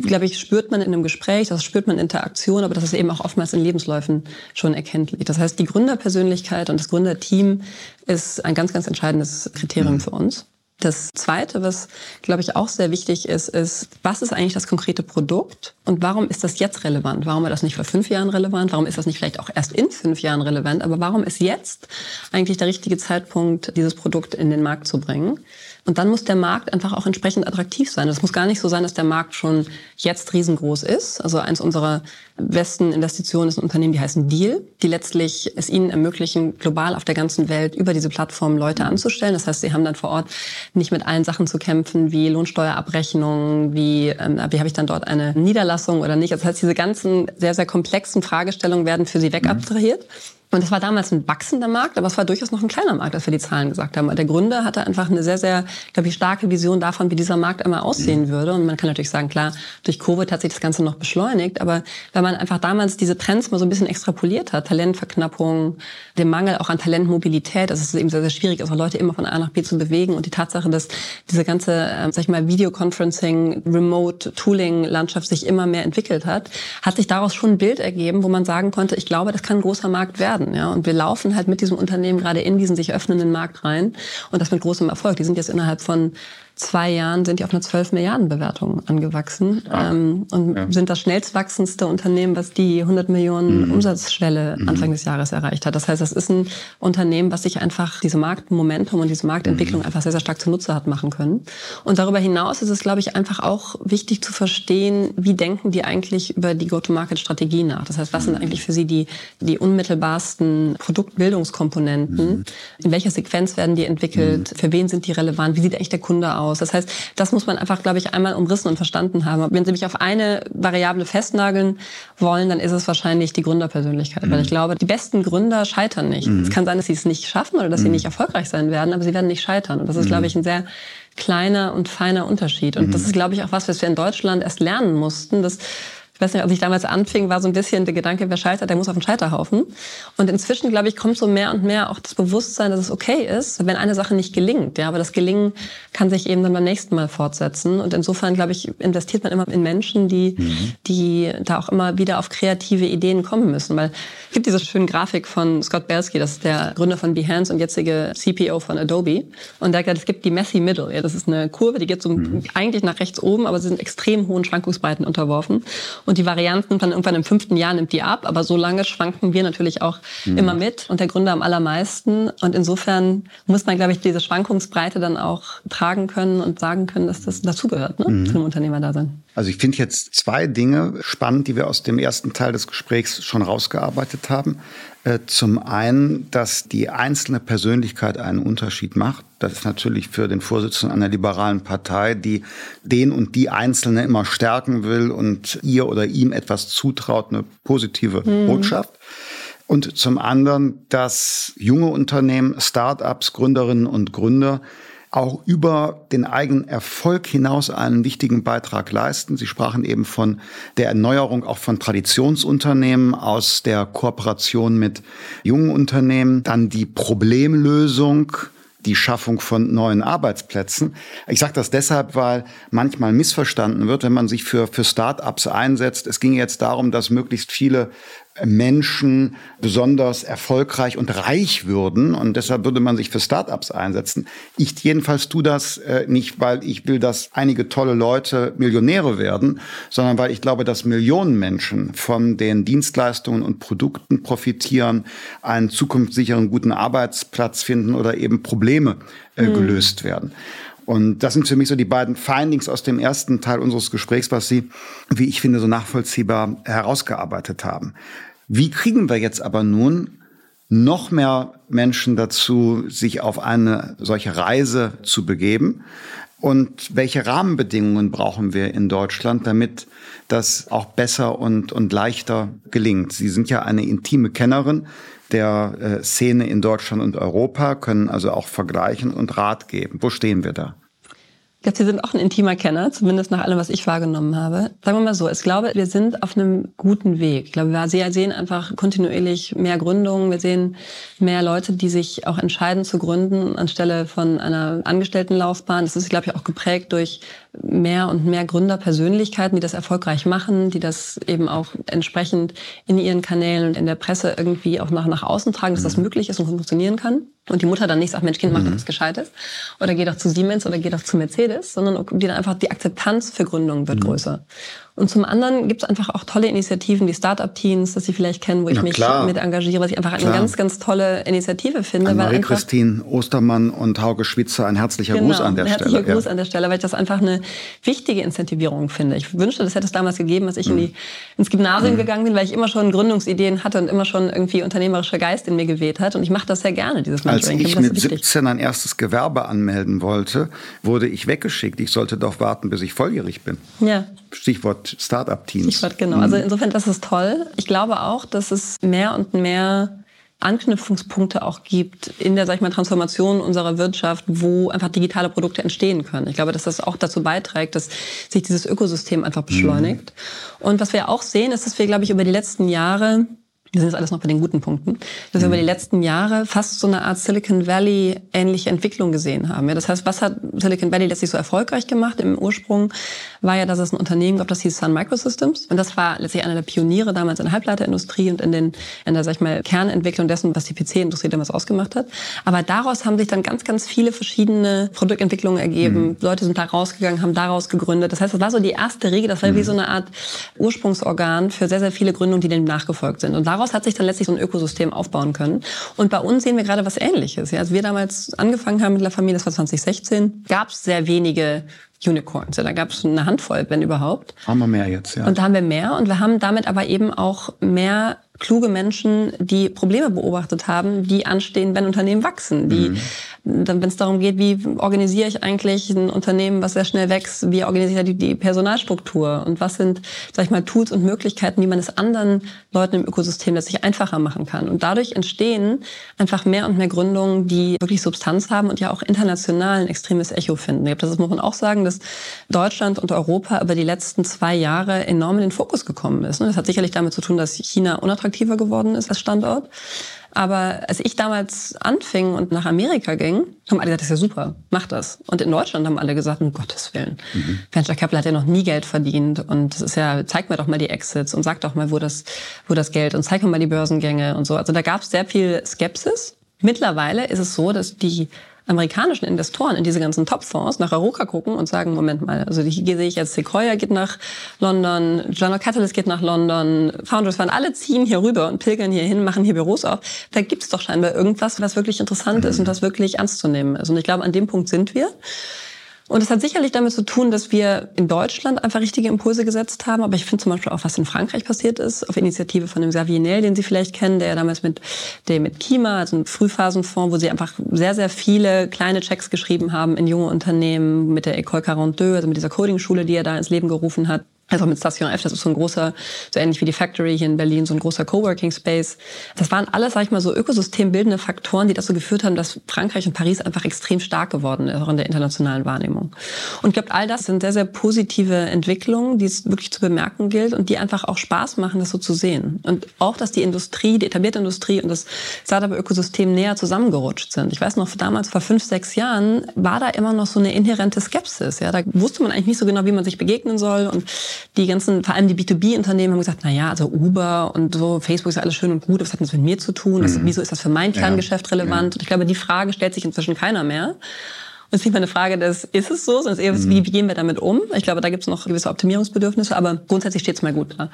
[0.00, 2.94] glaube ich, spürt man in einem Gespräch, das spürt man in Interaktion, aber das ist
[2.94, 5.24] eben auch oftmals in Lebensläufen schon erkenntlich.
[5.24, 7.60] Das heißt, die Gründerpersönlichkeit und das Gründerteam
[8.06, 10.00] ist ein ganz, ganz entscheidendes Kriterium mhm.
[10.00, 10.46] für uns.
[10.80, 11.88] Das Zweite, was,
[12.22, 16.28] glaube ich, auch sehr wichtig ist, ist, was ist eigentlich das konkrete Produkt und warum
[16.28, 17.26] ist das jetzt relevant?
[17.26, 18.72] Warum war das nicht vor fünf Jahren relevant?
[18.72, 20.82] Warum ist das nicht vielleicht auch erst in fünf Jahren relevant?
[20.82, 21.86] Aber warum ist jetzt
[22.32, 25.40] eigentlich der richtige Zeitpunkt, dieses Produkt in den Markt zu bringen?
[25.86, 28.08] Und dann muss der Markt einfach auch entsprechend attraktiv sein.
[28.08, 31.20] Es muss gar nicht so sein, dass der Markt schon jetzt riesengroß ist.
[31.20, 32.02] Also eins unserer
[32.36, 37.04] besten Investitionen ist ein Unternehmen, die heißen Deal, die letztlich es ihnen ermöglichen, global auf
[37.04, 39.32] der ganzen Welt über diese Plattform Leute anzustellen.
[39.32, 40.28] Das heißt, sie haben dann vor Ort
[40.74, 45.06] nicht mit allen Sachen zu kämpfen, wie Lohnsteuerabrechnung, wie, ähm, wie habe ich dann dort
[45.06, 46.32] eine Niederlassung oder nicht.
[46.32, 50.02] Das heißt, diese ganzen sehr, sehr komplexen Fragestellungen werden für sie wegabstrahiert.
[50.02, 50.39] Mhm.
[50.52, 53.14] Und es war damals ein wachsender Markt, aber es war durchaus noch ein kleiner Markt,
[53.14, 54.14] als wir die Zahlen gesagt haben.
[54.14, 57.64] Der Gründer hatte einfach eine sehr, sehr, glaube ich, starke Vision davon, wie dieser Markt
[57.64, 58.54] einmal aussehen würde.
[58.54, 59.52] Und man kann natürlich sagen, klar,
[59.84, 61.60] durch Covid hat sich das Ganze noch beschleunigt.
[61.60, 65.76] Aber wenn man einfach damals diese Trends mal so ein bisschen extrapoliert hat, Talentverknappung,
[66.18, 69.14] den Mangel auch an Talentmobilität, dass es eben sehr, sehr schwierig ist, auch Leute immer
[69.14, 70.88] von A nach B zu bewegen und die Tatsache, dass
[71.30, 76.50] diese ganze, äh, sag ich mal, Videoconferencing, Remote Tooling Landschaft sich immer mehr entwickelt hat,
[76.82, 79.58] hat sich daraus schon ein Bild ergeben, wo man sagen konnte, ich glaube, das kann
[79.58, 80.39] ein großer Markt werden.
[80.40, 80.54] Werden.
[80.54, 80.72] Ja?
[80.72, 83.94] Und wir laufen halt mit diesem Unternehmen gerade in diesen sich öffnenden Markt rein
[84.30, 85.16] und das mit großem Erfolg.
[85.16, 86.12] Die sind jetzt innerhalb von
[86.60, 90.66] zwei Jahren sind die auf eine 12 Milliarden Bewertung angewachsen ah, ähm, und ja.
[90.70, 93.72] sind das schnellst wachsendste Unternehmen, was die 100 Millionen mhm.
[93.72, 94.68] Umsatzschwelle mhm.
[94.68, 95.74] Anfang des Jahres erreicht hat.
[95.74, 96.46] Das heißt, das ist ein
[96.78, 99.86] Unternehmen, was sich einfach diese Marktmomentum und diese Marktentwicklung mhm.
[99.86, 101.44] einfach sehr, sehr stark zunutze hat machen können.
[101.84, 105.84] Und darüber hinaus ist es, glaube ich, einfach auch wichtig zu verstehen, wie denken die
[105.84, 107.84] eigentlich über die Go-to-Market-Strategie nach.
[107.84, 108.42] Das heißt, was sind mhm.
[108.42, 109.06] eigentlich für sie die,
[109.40, 112.38] die unmittelbarsten Produktbildungskomponenten?
[112.38, 112.44] Mhm.
[112.84, 114.52] In welcher Sequenz werden die entwickelt?
[114.52, 114.56] Mhm.
[114.56, 115.56] Für wen sind die relevant?
[115.56, 116.49] Wie sieht eigentlich der Kunde aus?
[116.50, 116.58] Aus.
[116.58, 119.46] Das heißt, das muss man einfach, glaube ich, einmal umrissen und verstanden haben.
[119.50, 121.78] Wenn Sie mich auf eine Variable festnageln
[122.18, 124.24] wollen, dann ist es wahrscheinlich die Gründerpersönlichkeit.
[124.24, 124.30] Mhm.
[124.30, 126.28] Weil ich glaube, die besten Gründer scheitern nicht.
[126.28, 126.42] Mhm.
[126.42, 127.84] Es kann sein, dass sie es nicht schaffen oder dass mhm.
[127.84, 129.80] sie nicht erfolgreich sein werden, aber sie werden nicht scheitern.
[129.80, 130.64] Und das ist, glaube ich, ein sehr
[131.16, 132.76] kleiner und feiner Unterschied.
[132.76, 133.06] Und das mhm.
[133.06, 135.58] ist, glaube ich, auch was, was wir in Deutschland erst lernen mussten, dass
[136.20, 138.68] ich weiß nicht, als ich damals anfing, war so ein bisschen der Gedanke, wer scheitert,
[138.68, 139.64] der muss auf den Scheiterhaufen.
[140.18, 143.26] Und inzwischen, glaube ich, kommt so mehr und mehr auch das Bewusstsein, dass es okay
[143.26, 144.76] ist, wenn eine Sache nicht gelingt.
[144.76, 145.54] Ja, aber das Gelingen
[145.94, 147.80] kann sich eben dann beim nächsten Mal fortsetzen.
[147.80, 150.72] Und insofern, glaube ich, investiert man immer in Menschen, die, mhm.
[150.86, 153.74] die da auch immer wieder auf kreative Ideen kommen müssen.
[153.74, 153.90] Weil
[154.28, 157.60] es gibt diese schöne Grafik von Scott Belsky, das ist der Gründer von Behance und
[157.60, 159.24] jetzige CPO von Adobe.
[159.58, 160.94] Und der hat gesagt, es gibt die Messy Middle.
[160.94, 162.42] Ja, das ist eine Kurve, die geht so mhm.
[162.52, 165.64] eigentlich nach rechts oben, aber sie sind extrem hohen Schwankungsbreiten unterworfen.
[166.09, 169.32] Und die Varianten dann irgendwann im fünften Jahr nimmt die ab, aber so lange schwanken
[169.32, 170.38] wir natürlich auch mhm.
[170.38, 172.30] immer mit und der Gründer am allermeisten.
[172.40, 177.06] Und insofern muss man, glaube ich, diese Schwankungsbreite dann auch tragen können und sagen können,
[177.06, 178.26] dass das dazugehört ne, mhm.
[178.26, 179.22] zu einem Unternehmerdasein.
[179.34, 183.22] Also ich finde jetzt zwei Dinge spannend, die wir aus dem ersten Teil des Gesprächs
[183.24, 184.58] schon rausgearbeitet haben.
[185.02, 189.24] Äh, zum einen, dass die einzelne Persönlichkeit einen Unterschied macht.
[189.38, 192.44] Das ist natürlich für den Vorsitzenden einer liberalen Partei, die
[192.82, 198.22] den und die Einzelne immer stärken will und ihr oder ihm etwas zutraut, eine positive
[198.28, 198.46] mhm.
[198.46, 198.98] Botschaft.
[199.66, 204.60] Und zum anderen, dass junge Unternehmen, Start-ups, Gründerinnen und Gründer
[205.10, 209.36] auch über den eigenen Erfolg hinaus einen wichtigen Beitrag leisten.
[209.36, 210.40] Sie sprachen eben von
[210.76, 215.02] der Erneuerung auch von Traditionsunternehmen aus der Kooperation mit
[215.42, 218.36] jungen Unternehmen, dann die Problemlösung
[218.86, 220.94] die Schaffung von neuen Arbeitsplätzen.
[221.26, 226.06] Ich sage das deshalb, weil manchmal missverstanden wird, wenn man sich für, für Start-ups einsetzt.
[226.06, 227.90] Es ging jetzt darum, dass möglichst viele
[228.44, 232.14] Menschen besonders erfolgreich und reich würden.
[232.14, 234.26] Und deshalb würde man sich für Startups einsetzen.
[234.56, 239.60] Ich jedenfalls tue das äh, nicht, weil ich will, dass einige tolle Leute Millionäre werden,
[239.90, 245.04] sondern weil ich glaube, dass Millionen Menschen von den Dienstleistungen und Produkten profitieren,
[245.42, 248.96] einen zukunftssicheren, guten Arbeitsplatz finden oder eben Probleme
[249.36, 249.54] äh, mhm.
[249.54, 250.32] gelöst werden.
[250.90, 254.32] Und das sind für mich so die beiden Findings aus dem ersten Teil unseres Gesprächs,
[254.32, 254.70] was Sie,
[255.08, 257.94] wie ich finde, so nachvollziehbar herausgearbeitet haben.
[258.52, 260.18] Wie kriegen wir jetzt aber nun
[260.68, 265.84] noch mehr Menschen dazu, sich auf eine solche Reise zu begeben?
[266.40, 269.86] Und welche Rahmenbedingungen brauchen wir in Deutschland, damit
[270.26, 273.12] das auch besser und, und leichter gelingt?
[273.12, 274.88] Sie sind ja eine intime Kennerin
[275.30, 279.98] der äh, Szene in Deutschland und Europa, können also auch vergleichen und Rat geben.
[280.02, 280.74] Wo stehen wir da?
[281.60, 284.70] Ich glaube, Sie sind auch ein intimer Kenner, zumindest nach allem, was ich wahrgenommen habe.
[284.82, 287.44] Sagen wir mal so, ich glaube, wir sind auf einem guten Weg.
[287.44, 290.30] Ich glaube, wir sehen einfach kontinuierlich mehr Gründungen.
[290.30, 290.76] Wir sehen
[291.18, 295.84] mehr Leute, die sich auch entscheiden zu gründen anstelle von einer Angestelltenlaufbahn.
[295.84, 297.20] Das ist, glaube ich, auch geprägt durch
[297.62, 302.54] mehr und mehr Gründerpersönlichkeiten, die das erfolgreich machen, die das eben auch entsprechend
[302.86, 305.96] in ihren Kanälen und in der Presse irgendwie auch nach, nach außen tragen, dass das
[305.96, 306.04] mhm.
[306.04, 307.22] möglich ist und funktionieren kann.
[307.48, 308.76] Und die Mutter dann nicht sagt, Mensch, Kind, mach doch mhm.
[308.76, 309.32] was Gescheites.
[309.80, 312.70] Oder geh doch zu Siemens oder geh doch zu Mercedes, sondern die dann einfach die
[312.70, 314.04] Akzeptanz für Gründungen wird mhm.
[314.04, 314.44] größer.
[314.96, 318.64] Und zum anderen gibt es einfach auch tolle Initiativen, die Startup-Teams, das Sie vielleicht kennen,
[318.64, 319.24] wo ich mich klar.
[319.24, 320.30] mit engagiere, was ich einfach klar.
[320.30, 322.12] eine ganz, ganz tolle Initiative finde.
[322.14, 326.14] Marie-Christine Ostermann und Hauke Schwitzer, ein herzlicher genau, Gruß an der ein herzlicher Stelle.
[326.14, 326.30] Gruß ja.
[326.30, 327.40] an der Stelle, weil ich das einfach eine
[327.84, 329.16] wichtige Incentivierung finde.
[329.16, 330.78] Ich wünschte, das hätte es damals gegeben, als ich mhm.
[330.78, 330.94] in die,
[331.38, 331.98] ins Gymnasium mhm.
[331.98, 335.56] gegangen bin, weil ich immer schon Gründungsideen hatte und immer schon irgendwie unternehmerischer Geist in
[335.56, 336.16] mir geweht hat.
[336.16, 337.58] Und ich mache das sehr gerne, dieses Mentoring.
[337.58, 340.50] Als ich, ich mit 17 ein erstes Gewerbe anmelden wollte,
[340.82, 341.80] wurde ich weggeschickt.
[341.80, 343.58] Ich sollte doch warten, bis ich volljährig bin.
[343.80, 344.04] Ja.
[344.32, 345.74] Stichwort Startup-Teams.
[345.74, 346.18] Stichwort, genau.
[346.18, 346.44] Also mhm.
[346.44, 347.46] insofern, das ist toll.
[347.56, 350.00] Ich glaube auch, dass es mehr und mehr
[350.40, 355.62] Anknüpfungspunkte auch gibt in der, sag ich mal, Transformation unserer Wirtschaft, wo einfach digitale Produkte
[355.62, 356.26] entstehen können.
[356.28, 357.90] Ich glaube, dass das auch dazu beiträgt, dass
[358.28, 360.14] sich dieses Ökosystem einfach beschleunigt.
[360.60, 360.66] Mhm.
[360.66, 363.26] Und was wir auch sehen, ist, dass wir, glaube ich, über die letzten Jahre
[363.72, 364.98] wir sind jetzt alles noch bei den guten Punkten,
[365.32, 369.48] dass wir über die letzten Jahre fast so eine Art Silicon Valley ähnliche Entwicklung gesehen
[369.48, 369.68] haben.
[369.68, 372.20] Ja, das heißt, was hat Silicon Valley letztlich so erfolgreich gemacht?
[372.20, 372.92] Im Ursprung
[373.42, 375.66] war ja, dass es ein Unternehmen gab, das hieß Sun Microsystems.
[375.66, 378.72] Und das war letztlich einer der Pioniere damals in der Halbleiterindustrie und in, den,
[379.04, 382.06] in der, sag ich mal, Kernentwicklung dessen, was die PC-Industrie damals ausgemacht hat.
[382.44, 386.08] Aber daraus haben sich dann ganz, ganz viele verschiedene Produktentwicklungen ergeben.
[386.08, 386.16] Mhm.
[386.20, 388.12] Leute sind da rausgegangen, haben daraus gegründet.
[388.12, 389.56] Das heißt, das war so die erste Regel, das war mhm.
[389.56, 390.08] wie so eine Art
[390.58, 393.34] Ursprungsorgan für sehr, sehr viele Gründungen, die dem nachgefolgt sind.
[393.34, 395.62] Und daraus hat sich dann letztlich so ein Ökosystem aufbauen können.
[395.96, 397.50] Und bei uns sehen wir gerade was Ähnliches.
[397.50, 401.06] Ja, als wir damals angefangen haben mit der Familie, das war 2016, gab es sehr
[401.06, 401.64] wenige
[402.06, 402.56] Unicorns.
[402.56, 404.34] Ja, da gab es eine Handvoll, wenn überhaupt.
[404.46, 405.26] Haben wir mehr jetzt, ja.
[405.26, 409.32] Und da haben wir mehr und wir haben damit aber eben auch mehr kluge Menschen,
[409.38, 413.00] die Probleme beobachtet haben, die anstehen, wenn Unternehmen wachsen, die mhm
[413.44, 417.64] wenn es darum geht, wie organisiere ich eigentlich ein Unternehmen, was sehr schnell wächst, wie
[417.64, 421.78] organisiere ich die, Personalstruktur und was sind, sag ich mal, Tools und Möglichkeiten, wie man
[421.78, 424.68] es anderen Leuten im Ökosystem letztlich einfacher machen kann.
[424.68, 425.80] Und dadurch entstehen
[426.18, 430.32] einfach mehr und mehr Gründungen, die wirklich Substanz haben und ja auch international ein extremes
[430.32, 430.86] Echo finden.
[430.86, 432.00] Ich glaube, das muss man auch sagen, dass
[432.50, 436.40] Deutschland und Europa über die letzten zwei Jahre enorm in den Fokus gekommen ist.
[436.40, 437.96] Das hat sicherlich damit zu tun, dass China
[438.30, 439.68] unattraktiver geworden ist als Standort.
[440.32, 444.16] Aber als ich damals anfing und nach Amerika ging, haben alle gesagt, das ist ja
[444.16, 445.18] super, mach das.
[445.26, 447.18] Und in Deutschland haben alle gesagt, um Gottes Willen.
[447.34, 447.58] Mhm.
[447.72, 450.68] Venture Capital hat ja noch nie Geld verdient und es ist ja, zeig mir doch
[450.68, 452.22] mal die Exits und sag doch mal, wo das,
[452.68, 454.56] wo das Geld und zeig mir mal die Börsengänge und so.
[454.56, 456.36] Also da gab es sehr viel Skepsis.
[456.62, 458.28] Mittlerweile ist es so, dass die
[458.70, 462.96] amerikanischen Investoren in diese ganzen Topfonds nach Europa gucken und sagen, Moment mal, also hier
[462.96, 464.18] sehe ich jetzt Sequoia geht nach
[464.60, 469.02] London, General Catalyst geht nach London, Founders Fund, alle ziehen hier rüber und pilgern hier
[469.02, 470.00] hin, machen hier Büros auf.
[470.30, 473.48] Da gibt es doch scheinbar irgendwas, was wirklich interessant ist und was wirklich ernst zu
[473.48, 473.90] nehmen ist.
[473.90, 475.08] Und ich glaube, an dem Punkt sind wir.
[476.10, 479.86] Und es hat sicherlich damit zu tun, dass wir in Deutschland einfach richtige Impulse gesetzt
[479.86, 480.02] haben.
[480.02, 482.90] Aber ich finde zum Beispiel auch, was in Frankreich passiert ist, auf Initiative von dem
[482.90, 484.80] Xavier Nel, den Sie vielleicht kennen, der ja damals mit,
[485.28, 489.72] der mit Kima, also einem Frühphasenfonds, wo sie einfach sehr, sehr viele kleine Checks geschrieben
[489.72, 493.38] haben in junge Unternehmen mit der École 42, also mit dieser Coding-Schule, die er da
[493.38, 495.94] ins Leben gerufen hat also mit Station F, das ist so ein großer,
[496.32, 498.98] so ähnlich wie die Factory hier in Berlin, so ein großer Coworking Space.
[499.36, 503.06] Das waren alles, sag ich mal, so ökosystembildende Faktoren, die dazu geführt haben, dass Frankreich
[503.06, 506.12] und Paris einfach extrem stark geworden ist, auch in der internationalen Wahrnehmung.
[506.62, 510.28] Und ich glaube, all das sind sehr, sehr positive Entwicklungen, die es wirklich zu bemerken
[510.28, 512.60] gilt und die einfach auch Spaß machen, das so zu sehen.
[512.64, 515.06] Und auch, dass die Industrie, die etablierte Industrie und das
[515.44, 517.52] Startup-Ökosystem näher zusammengerutscht sind.
[517.52, 521.00] Ich weiß noch, damals vor fünf, sechs Jahren war da immer noch so eine inhärente
[521.00, 521.60] Skepsis.
[521.60, 524.04] Ja, da wusste man eigentlich nicht so genau, wie man sich begegnen soll und
[524.56, 528.30] die ganzen, vor allem die B2B-Unternehmen haben gesagt, na ja, also Uber und so, Facebook
[528.30, 530.02] ist alles schön und gut, was hat das mit mir zu tun?
[530.02, 530.26] Das, mhm.
[530.26, 531.94] Wieso ist das für mein Kerngeschäft relevant?
[531.94, 531.98] Ja.
[531.98, 533.96] Und ich glaube, die Frage stellt sich inzwischen keiner mehr.
[534.72, 536.70] Ist nicht mal eine Frage des, ist es so, sondern eher, mhm.
[536.70, 537.60] wie, wie gehen wir damit um?
[537.74, 540.90] Ich glaube, da gibt es noch gewisse Optimierungsbedürfnisse, aber grundsätzlich steht es mal gut da.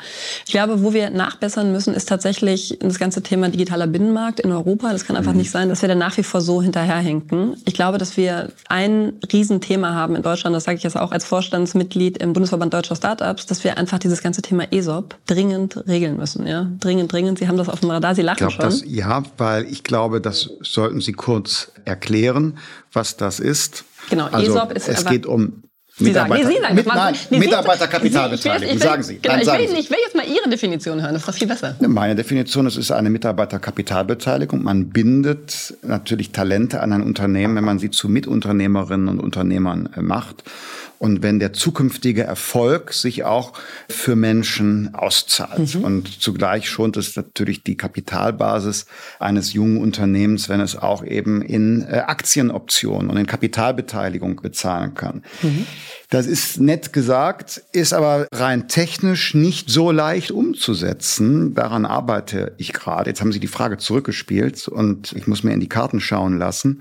[0.46, 4.92] Ich glaube, wo wir nachbessern müssen, ist tatsächlich das ganze Thema digitaler Binnenmarkt in Europa.
[4.92, 5.38] Das kann einfach mhm.
[5.38, 7.56] nicht sein, dass wir da nach wie vor so hinterherhinken.
[7.66, 11.26] Ich glaube, dass wir ein Riesenthema haben in Deutschland, das sage ich jetzt auch als
[11.26, 16.46] Vorstandsmitglied im Bundesverband Deutscher Startups, dass wir einfach dieses ganze Thema ESOP dringend regeln müssen.
[16.46, 16.66] Ja?
[16.80, 17.38] Dringend, dringend.
[17.38, 18.80] Sie haben das auf dem Radar, Sie lachen ich glaub, schon.
[18.80, 22.58] Das, ja, weil ich glaube, das sollten Sie kurz erklären
[22.92, 23.84] was das ist.
[24.10, 25.62] Genau, also ESOP ist Es geht um
[25.98, 29.18] Sie sagen, nee, Sie sagen mit, nein, Mitarbeiterkapitalbeteiligung, sagen Sie.
[29.18, 31.74] Genau, ich, will, ich will jetzt mal Ihre Definition hören, das ist doch viel besser.
[31.80, 34.62] Meine Definition ist, es ist eine Mitarbeiterkapitalbeteiligung.
[34.62, 40.02] Man bindet natürlich Talente an ein Unternehmen, wenn man sie zu Mitunternehmerinnen und Unternehmern äh,
[40.02, 40.44] macht
[40.98, 43.52] und wenn der zukünftige Erfolg sich auch
[43.88, 45.74] für Menschen auszahlt.
[45.74, 45.84] Mhm.
[45.84, 48.86] Und zugleich schont es natürlich die Kapitalbasis
[49.18, 55.22] eines jungen Unternehmens, wenn es auch eben in äh, Aktienoptionen und in Kapitalbeteiligung bezahlen kann.
[55.42, 55.66] Mhm.
[56.08, 61.54] Das ist nett gesagt, ist aber rein technisch nicht so leicht umzusetzen.
[61.54, 63.10] Daran arbeite ich gerade.
[63.10, 66.80] Jetzt haben Sie die Frage zurückgespielt und ich muss mir in die Karten schauen lassen.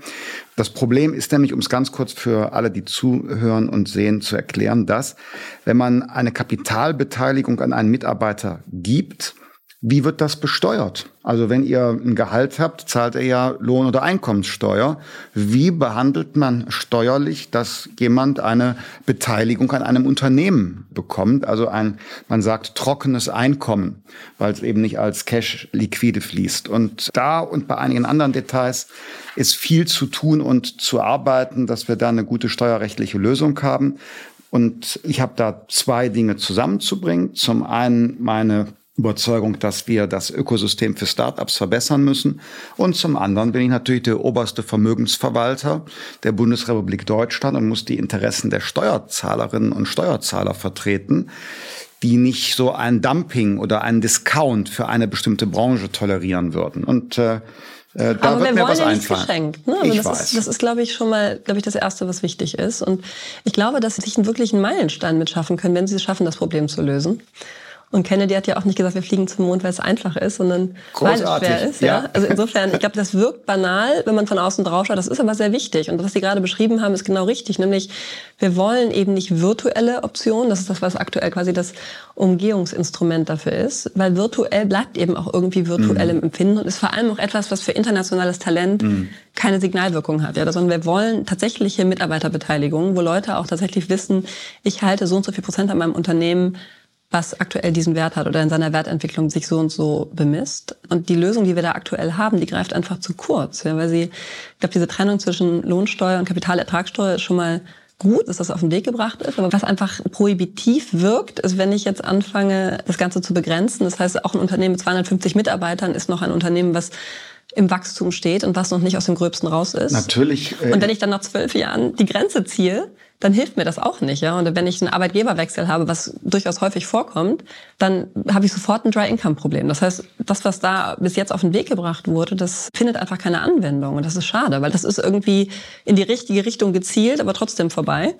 [0.54, 4.36] Das Problem ist nämlich, um es ganz kurz für alle, die zuhören und sehen, zu
[4.36, 5.16] erklären, dass
[5.64, 9.34] wenn man eine Kapitalbeteiligung an einen Mitarbeiter gibt,
[9.82, 11.10] wie wird das besteuert?
[11.22, 14.98] Also wenn ihr ein Gehalt habt, zahlt ihr ja Lohn- oder Einkommenssteuer.
[15.34, 21.46] Wie behandelt man steuerlich, dass jemand eine Beteiligung an einem Unternehmen bekommt?
[21.46, 24.02] Also ein, man sagt, trockenes Einkommen,
[24.38, 26.68] weil es eben nicht als Cash liquide fließt.
[26.68, 28.88] Und da und bei einigen anderen Details
[29.36, 33.98] ist viel zu tun und zu arbeiten, dass wir da eine gute steuerrechtliche Lösung haben.
[34.50, 37.34] Und ich habe da zwei Dinge zusammenzubringen.
[37.34, 42.40] Zum einen meine Überzeugung, dass wir das Ökosystem für Startups verbessern müssen.
[42.76, 45.84] Und zum anderen bin ich natürlich der oberste Vermögensverwalter
[46.22, 51.30] der Bundesrepublik Deutschland und muss die Interessen der Steuerzahlerinnen und Steuerzahler vertreten.
[52.02, 56.84] die nicht so ein Dumping oder einen Discount für eine bestimmte Branche tolerieren würden.
[56.84, 57.40] Und äh,
[57.96, 59.66] äh, da Aber wird wir mir wollen ja nichts geschenkt.
[59.66, 59.76] Ne?
[59.80, 60.20] Also ich das, weiß.
[60.20, 62.82] Ist, das ist, glaube ich, schon mal, glaube ich, das Erste, was wichtig ist.
[62.82, 63.02] Und
[63.44, 66.36] ich glaube, dass sie sich einen wirklichen Meilenstein mitschaffen können, wenn sie es schaffen, das
[66.36, 67.22] Problem zu lösen.
[67.96, 70.36] Und Kennedy hat ja auch nicht gesagt, wir fliegen zum Mond, weil es einfach ist,
[70.36, 71.80] sondern weil es Großartig, schwer ist.
[71.80, 71.86] Ja?
[71.86, 72.10] ja.
[72.12, 74.98] Also insofern, ich glaube, das wirkt banal, wenn man von außen drauf schaut.
[74.98, 75.90] Das ist aber sehr wichtig.
[75.90, 77.58] Und was Sie gerade beschrieben haben, ist genau richtig.
[77.58, 77.88] Nämlich,
[78.38, 80.50] wir wollen eben nicht virtuelle Optionen.
[80.50, 81.72] Das ist das, was aktuell quasi das
[82.14, 83.90] Umgehungsinstrument dafür ist.
[83.94, 86.18] Weil virtuell bleibt eben auch irgendwie virtuell Mhm.
[86.18, 89.08] im Empfinden und ist vor allem auch etwas, was für internationales Talent Mhm.
[89.34, 90.36] keine Signalwirkung hat.
[90.36, 90.50] Ja?
[90.52, 94.26] Sondern wir wollen tatsächliche Mitarbeiterbeteiligung, wo Leute auch tatsächlich wissen,
[94.62, 96.56] ich halte so und so viel Prozent an meinem Unternehmen
[97.10, 100.76] was aktuell diesen Wert hat oder in seiner Wertentwicklung sich so und so bemisst.
[100.88, 103.88] Und die Lösung, die wir da aktuell haben, die greift einfach zu kurz, ja, weil
[103.88, 107.60] sie, ich glaube, diese Trennung zwischen Lohnsteuer und Kapitalertragssteuer ist schon mal
[107.98, 109.38] gut, dass das auf den Weg gebracht ist.
[109.38, 113.84] Aber was einfach prohibitiv wirkt, ist, wenn ich jetzt anfange, das Ganze zu begrenzen.
[113.84, 116.90] Das heißt, auch ein Unternehmen mit 250 Mitarbeitern ist noch ein Unternehmen, was
[117.54, 119.92] im Wachstum steht und was noch nicht aus dem Gröbsten raus ist.
[119.92, 120.56] Natürlich.
[120.60, 122.90] äh, Und wenn ich dann nach zwölf Jahren die Grenze ziehe,
[123.20, 124.20] dann hilft mir das auch nicht.
[124.20, 124.38] Ja?
[124.38, 127.44] Und wenn ich einen Arbeitgeberwechsel habe, was durchaus häufig vorkommt,
[127.78, 129.68] dann habe ich sofort ein Dry-Income-Problem.
[129.68, 133.18] Das heißt, das, was da bis jetzt auf den Weg gebracht wurde, das findet einfach
[133.18, 133.96] keine Anwendung.
[133.96, 135.50] Und das ist schade, weil das ist irgendwie
[135.84, 138.14] in die richtige Richtung gezielt, aber trotzdem vorbei.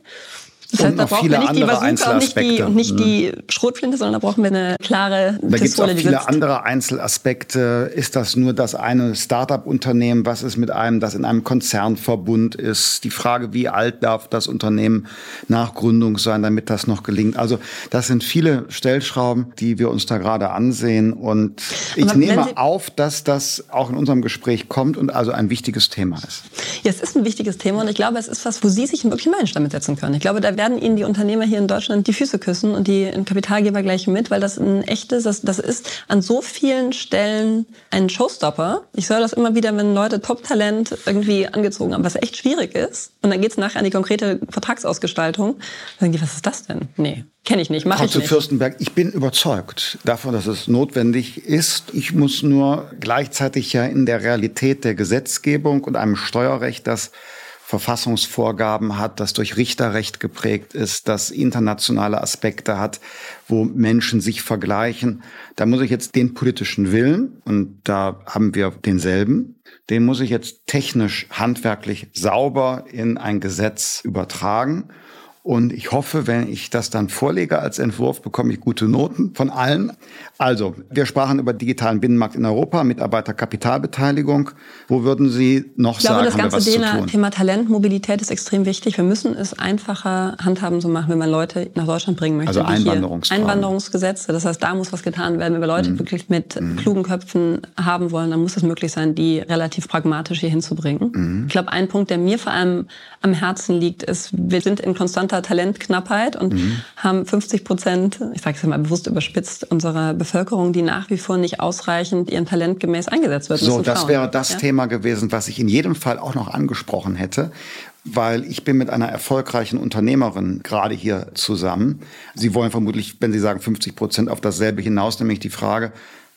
[0.71, 2.41] Das Und heißt, da noch brauchen viele wir nicht die andere Bazooka und nicht die,
[2.41, 2.67] Einzelaspekte.
[2.67, 2.97] und nicht Mhm.
[2.97, 6.29] die Schrotflinte, sondern da brauchen wir eine klare Da gibt es auch Pistole, viele sitzt.
[6.29, 7.91] andere Einzelaspekte.
[7.95, 10.27] Ist das nur das eine Start-up-Unternehmen?
[10.27, 13.05] Was ist mit einem, das in einem Konzernverbund ist?
[13.05, 15.07] Die Frage, wie alt darf das Unternehmen
[15.49, 17.37] nach Gründung sein, damit das noch gelingt?
[17.37, 17.59] Also
[17.91, 21.13] das sind viele Stellschrauben, die wir uns da gerade ansehen.
[21.13, 21.63] Und
[21.95, 25.51] ich Aber nehme Sie- auf, dass das auch in unserem Gespräch kommt und also ein
[25.51, 26.43] wichtiges Thema ist.
[26.83, 29.05] Ja, es ist ein wichtiges Thema und ich glaube, es ist was, wo Sie sich
[29.05, 30.15] einen wirklichen Meilenstein mitsetzen können.
[30.15, 33.11] Ich glaube, da werden Ihnen die Unternehmer hier in Deutschland die Füße küssen und die
[33.25, 38.09] Kapitalgeber gleich mit, weil das ein echtes, das, das ist an so vielen Stellen ein
[38.09, 38.83] Showstopper.
[38.95, 43.12] Ich höre das immer wieder, wenn Leute Top-Talent irgendwie angezogen haben, was echt schwierig ist.
[43.23, 45.57] Und dann geht's nachher an die konkrete Vertragsausgestaltung.
[46.01, 46.88] Dann die, was ist das denn?
[46.97, 48.29] Nee, kenne ich nicht, mache Frau ich zu nicht.
[48.29, 51.95] Fürstenberg, ich bin überzeugt davon, dass es notwendig ist.
[51.95, 57.11] Ich muss nur gleichzeitig ja in der Realität der Gesetzgebung und einem Steuerrecht, das
[57.69, 63.01] Verfassungsvorgaben hat, das durch Richterrecht geprägt ist, das internationale Aspekte hat,
[63.49, 65.25] wo Menschen sich vergleichen.
[65.57, 69.57] Da muss ich jetzt den politischen Willen, und da haben wir denselben,
[69.91, 74.85] den muss ich jetzt technisch, handwerklich sauber in ein Gesetz übertragen.
[75.47, 79.49] Und ich hoffe, wenn ich das dann vorlege als Entwurf, bekomme ich gute Noten von
[79.49, 79.93] allen.
[80.39, 84.51] Also, wir sprachen über digitalen Binnenmarkt in Europa, Mitarbeiterkapitalbeteiligung.
[84.89, 87.07] Wo würden Sie noch Ich glaube, sagen, das haben wir ganze was zu Thema, tun?
[87.07, 88.97] Thema Talentmobilität ist extrem wichtig.
[88.97, 92.49] Wir müssen es einfacher handhaben zu machen, wenn man Leute nach Deutschland bringen möchte.
[92.49, 93.45] Also Einwanderungsfragen.
[93.45, 94.33] Einwanderungsgesetze.
[94.33, 95.55] Das heißt, da muss was getan werden.
[95.55, 99.39] Wenn wir Leute wirklich mit klugen Köpfen haben wollen, dann muss es möglich sein, die
[99.39, 101.45] relativ pragmatisch hier hinzubringen.
[101.47, 102.89] Ich glaube, ein Punkt, der mir vor allem
[103.27, 106.55] am Herzen liegt, ist, wir sind in konstanter Talentknappheit und
[106.97, 111.37] haben 50 Prozent, ich sage es mal bewusst überspitzt, unserer Bevölkerung, die nach wie vor
[111.37, 113.61] nicht ausreichend ihren Talent gemäß eingesetzt wird.
[113.61, 114.09] So, das Frauen.
[114.09, 114.59] wäre das Ja?
[114.59, 117.51] Thema gewesen, was ich in jedem Fall auch noch angesprochen hätte,
[118.05, 122.01] weil ich bin mit einer erfolgreichen Unternehmerin gerade hier zusammen.
[122.35, 125.93] Sie wollen vermutlich, wenn Sie sagen 50 Prozent, auf dasselbe hinaus, nämlich die Frage,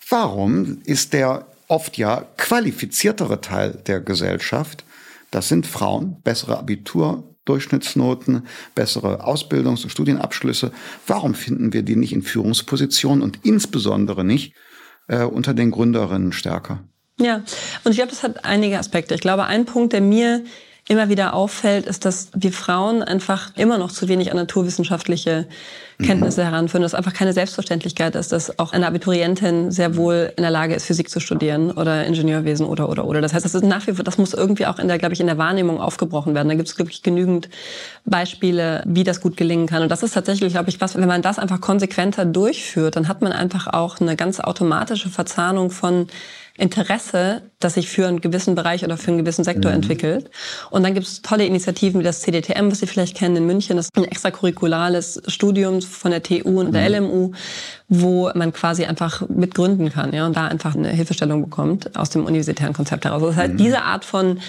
[0.10, 4.84] warum ist der oft ja qualifiziertere Teil der Gesellschaft,
[5.32, 8.44] das sind Frauen, bessere Abitur, Durchschnittsnoten,
[8.76, 10.72] bessere Ausbildungs- und Studienabschlüsse.
[11.08, 14.54] Warum finden wir die nicht in Führungspositionen und insbesondere nicht
[15.08, 16.84] äh, unter den Gründerinnen stärker?
[17.20, 17.44] Ja,
[17.84, 19.16] und ich glaube, das hat einige Aspekte.
[19.16, 20.44] Ich glaube, ein Punkt, der mir
[20.90, 25.46] immer wieder auffällt, ist, dass wir Frauen einfach immer noch zu wenig an naturwissenschaftliche
[26.02, 30.52] Kenntnisse heranführen, dass einfach keine Selbstverständlichkeit ist, dass auch eine Abiturientin sehr wohl in der
[30.52, 33.22] Lage ist, Physik zu studieren oder Ingenieurwesen oder oder oder.
[33.22, 35.20] Das heißt, das ist nach wie vor, das muss irgendwie auch in der, glaube ich,
[35.20, 36.48] in der Wahrnehmung aufgebrochen werden.
[36.48, 37.50] Da gibt es wirklich genügend
[38.06, 39.84] Beispiele, wie das gut gelingen kann.
[39.84, 43.22] Und das ist tatsächlich, glaube ich, was, wenn man das einfach konsequenter durchführt, dann hat
[43.22, 46.08] man einfach auch eine ganz automatische Verzahnung von
[46.60, 50.30] Interesse, das sich für einen gewissen Bereich oder für einen gewissen Sektor entwickelt.
[50.70, 53.78] Und dann gibt es tolle Initiativen wie das CDTM, was Sie vielleicht kennen in München.
[53.78, 57.32] Das ist ein extracurriculares Studium von der TU und der LMU,
[57.88, 62.26] wo man quasi einfach mitgründen kann ja, und da einfach eine Hilfestellung bekommt aus dem
[62.26, 63.22] universitären Konzept heraus.
[63.22, 64.40] Das heißt, diese Art von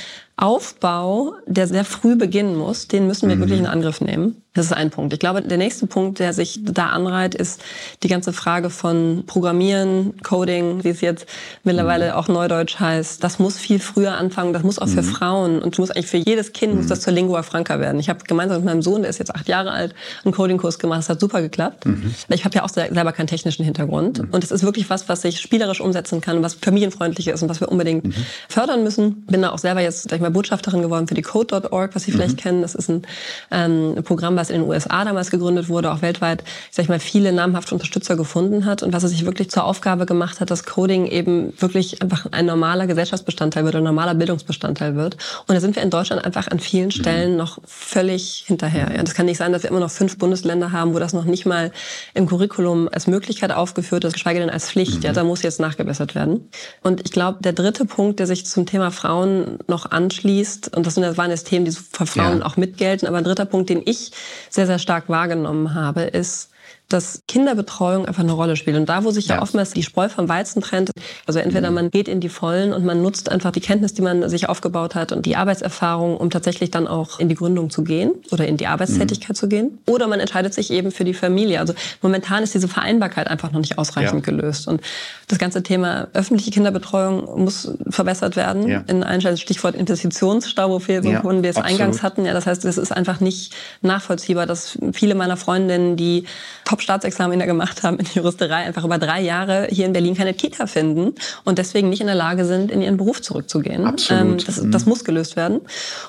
[0.41, 3.41] Aufbau, der sehr früh beginnen muss, den müssen wir mhm.
[3.41, 4.43] wirklich in Angriff nehmen.
[4.53, 5.13] Das ist ein Punkt.
[5.13, 7.63] Ich glaube, der nächste Punkt, der sich da anreiht, ist
[8.03, 11.27] die ganze Frage von Programmieren, Coding, wie es jetzt
[11.63, 12.13] mittlerweile mhm.
[12.15, 13.23] auch Neudeutsch heißt.
[13.23, 14.53] Das muss viel früher anfangen.
[14.53, 15.07] Das muss auch für mhm.
[15.07, 16.89] Frauen und muss eigentlich für jedes Kind muss mhm.
[16.89, 18.01] das zur Lingua Franca werden.
[18.01, 20.99] Ich habe gemeinsam mit meinem Sohn, der ist jetzt acht Jahre alt, einen Coding-Kurs gemacht.
[20.99, 21.87] Das hat super geklappt.
[21.87, 22.13] Mhm.
[22.31, 24.29] Ich habe ja auch selber keinen technischen Hintergrund mhm.
[24.33, 27.61] und es ist wirklich was, was ich spielerisch umsetzen kann, was familienfreundlich ist und was
[27.61, 28.13] wir unbedingt
[28.49, 29.27] fördern müssen.
[29.27, 32.13] Bin da auch selber jetzt, sag ich mal, Botschafterin geworden für die Code.org, was Sie
[32.13, 32.63] vielleicht kennen.
[32.63, 33.03] Das ist ein
[33.51, 37.33] ähm, Programm, was in den USA damals gegründet wurde, auch weltweit, ich sag mal, viele
[37.33, 41.07] namhafte Unterstützer gefunden hat und was er sich wirklich zur Aufgabe gemacht hat, dass Coding
[41.07, 45.17] eben wirklich einfach ein normaler Gesellschaftsbestandteil wird, ein normaler Bildungsbestandteil wird.
[45.47, 48.91] Und da sind wir in Deutschland einfach an vielen Stellen noch völlig hinterher.
[48.95, 51.25] Ja, das kann nicht sein, dass wir immer noch fünf Bundesländer haben, wo das noch
[51.25, 51.73] nicht mal
[52.15, 55.05] im Curriculum als Möglichkeit aufgeführt ist, geschweige denn als Pflicht.
[55.05, 56.49] Ja, da muss jetzt nachgebessert werden.
[56.83, 60.97] Und ich glaube, der dritte Punkt, der sich zum Thema Frauen noch anschließt, und das
[60.97, 62.47] waren jetzt Themen, die für Frauen ja.
[62.47, 64.11] auch mitgelten, aber ein dritter Punkt, den ich
[64.51, 66.51] sehr, sehr stark wahrgenommen habe, ist,
[66.93, 68.77] dass Kinderbetreuung einfach eine Rolle spielt.
[68.77, 70.91] Und da, wo sich ja, ja oftmals die Spreu vom Weizen trennt,
[71.27, 71.75] also entweder mhm.
[71.77, 74.95] man geht in die Vollen und man nutzt einfach die Kenntnis, die man sich aufgebaut
[74.95, 78.57] hat und die Arbeitserfahrung, um tatsächlich dann auch in die Gründung zu gehen oder in
[78.57, 79.35] die Arbeitstätigkeit mhm.
[79.35, 79.79] zu gehen.
[79.87, 81.61] Oder man entscheidet sich eben für die Familie.
[81.61, 84.33] Also momentan ist diese Vereinbarkeit einfach noch nicht ausreichend ja.
[84.33, 84.67] gelöst.
[84.67, 84.81] Und
[85.29, 88.69] das ganze Thema öffentliche Kinderbetreuung muss verbessert werden.
[88.69, 88.83] Ja.
[88.89, 92.27] In Einstellung Stichwort Investitionsstau, wo wir, ja, wir es eingangs hatten.
[92.27, 96.25] Ja, das heißt, es ist einfach nicht nachvollziehbar, dass viele meiner Freundinnen, die
[96.65, 100.35] top Top-Staatsexaminer gemacht haben in der Juristerei, einfach über drei Jahre hier in Berlin keine
[100.35, 101.15] Kita finden
[101.45, 103.85] und deswegen nicht in der Lage sind, in ihren Beruf zurückzugehen.
[103.85, 104.23] Absolut.
[104.23, 105.61] Ähm, das, das, muss gelöst werden.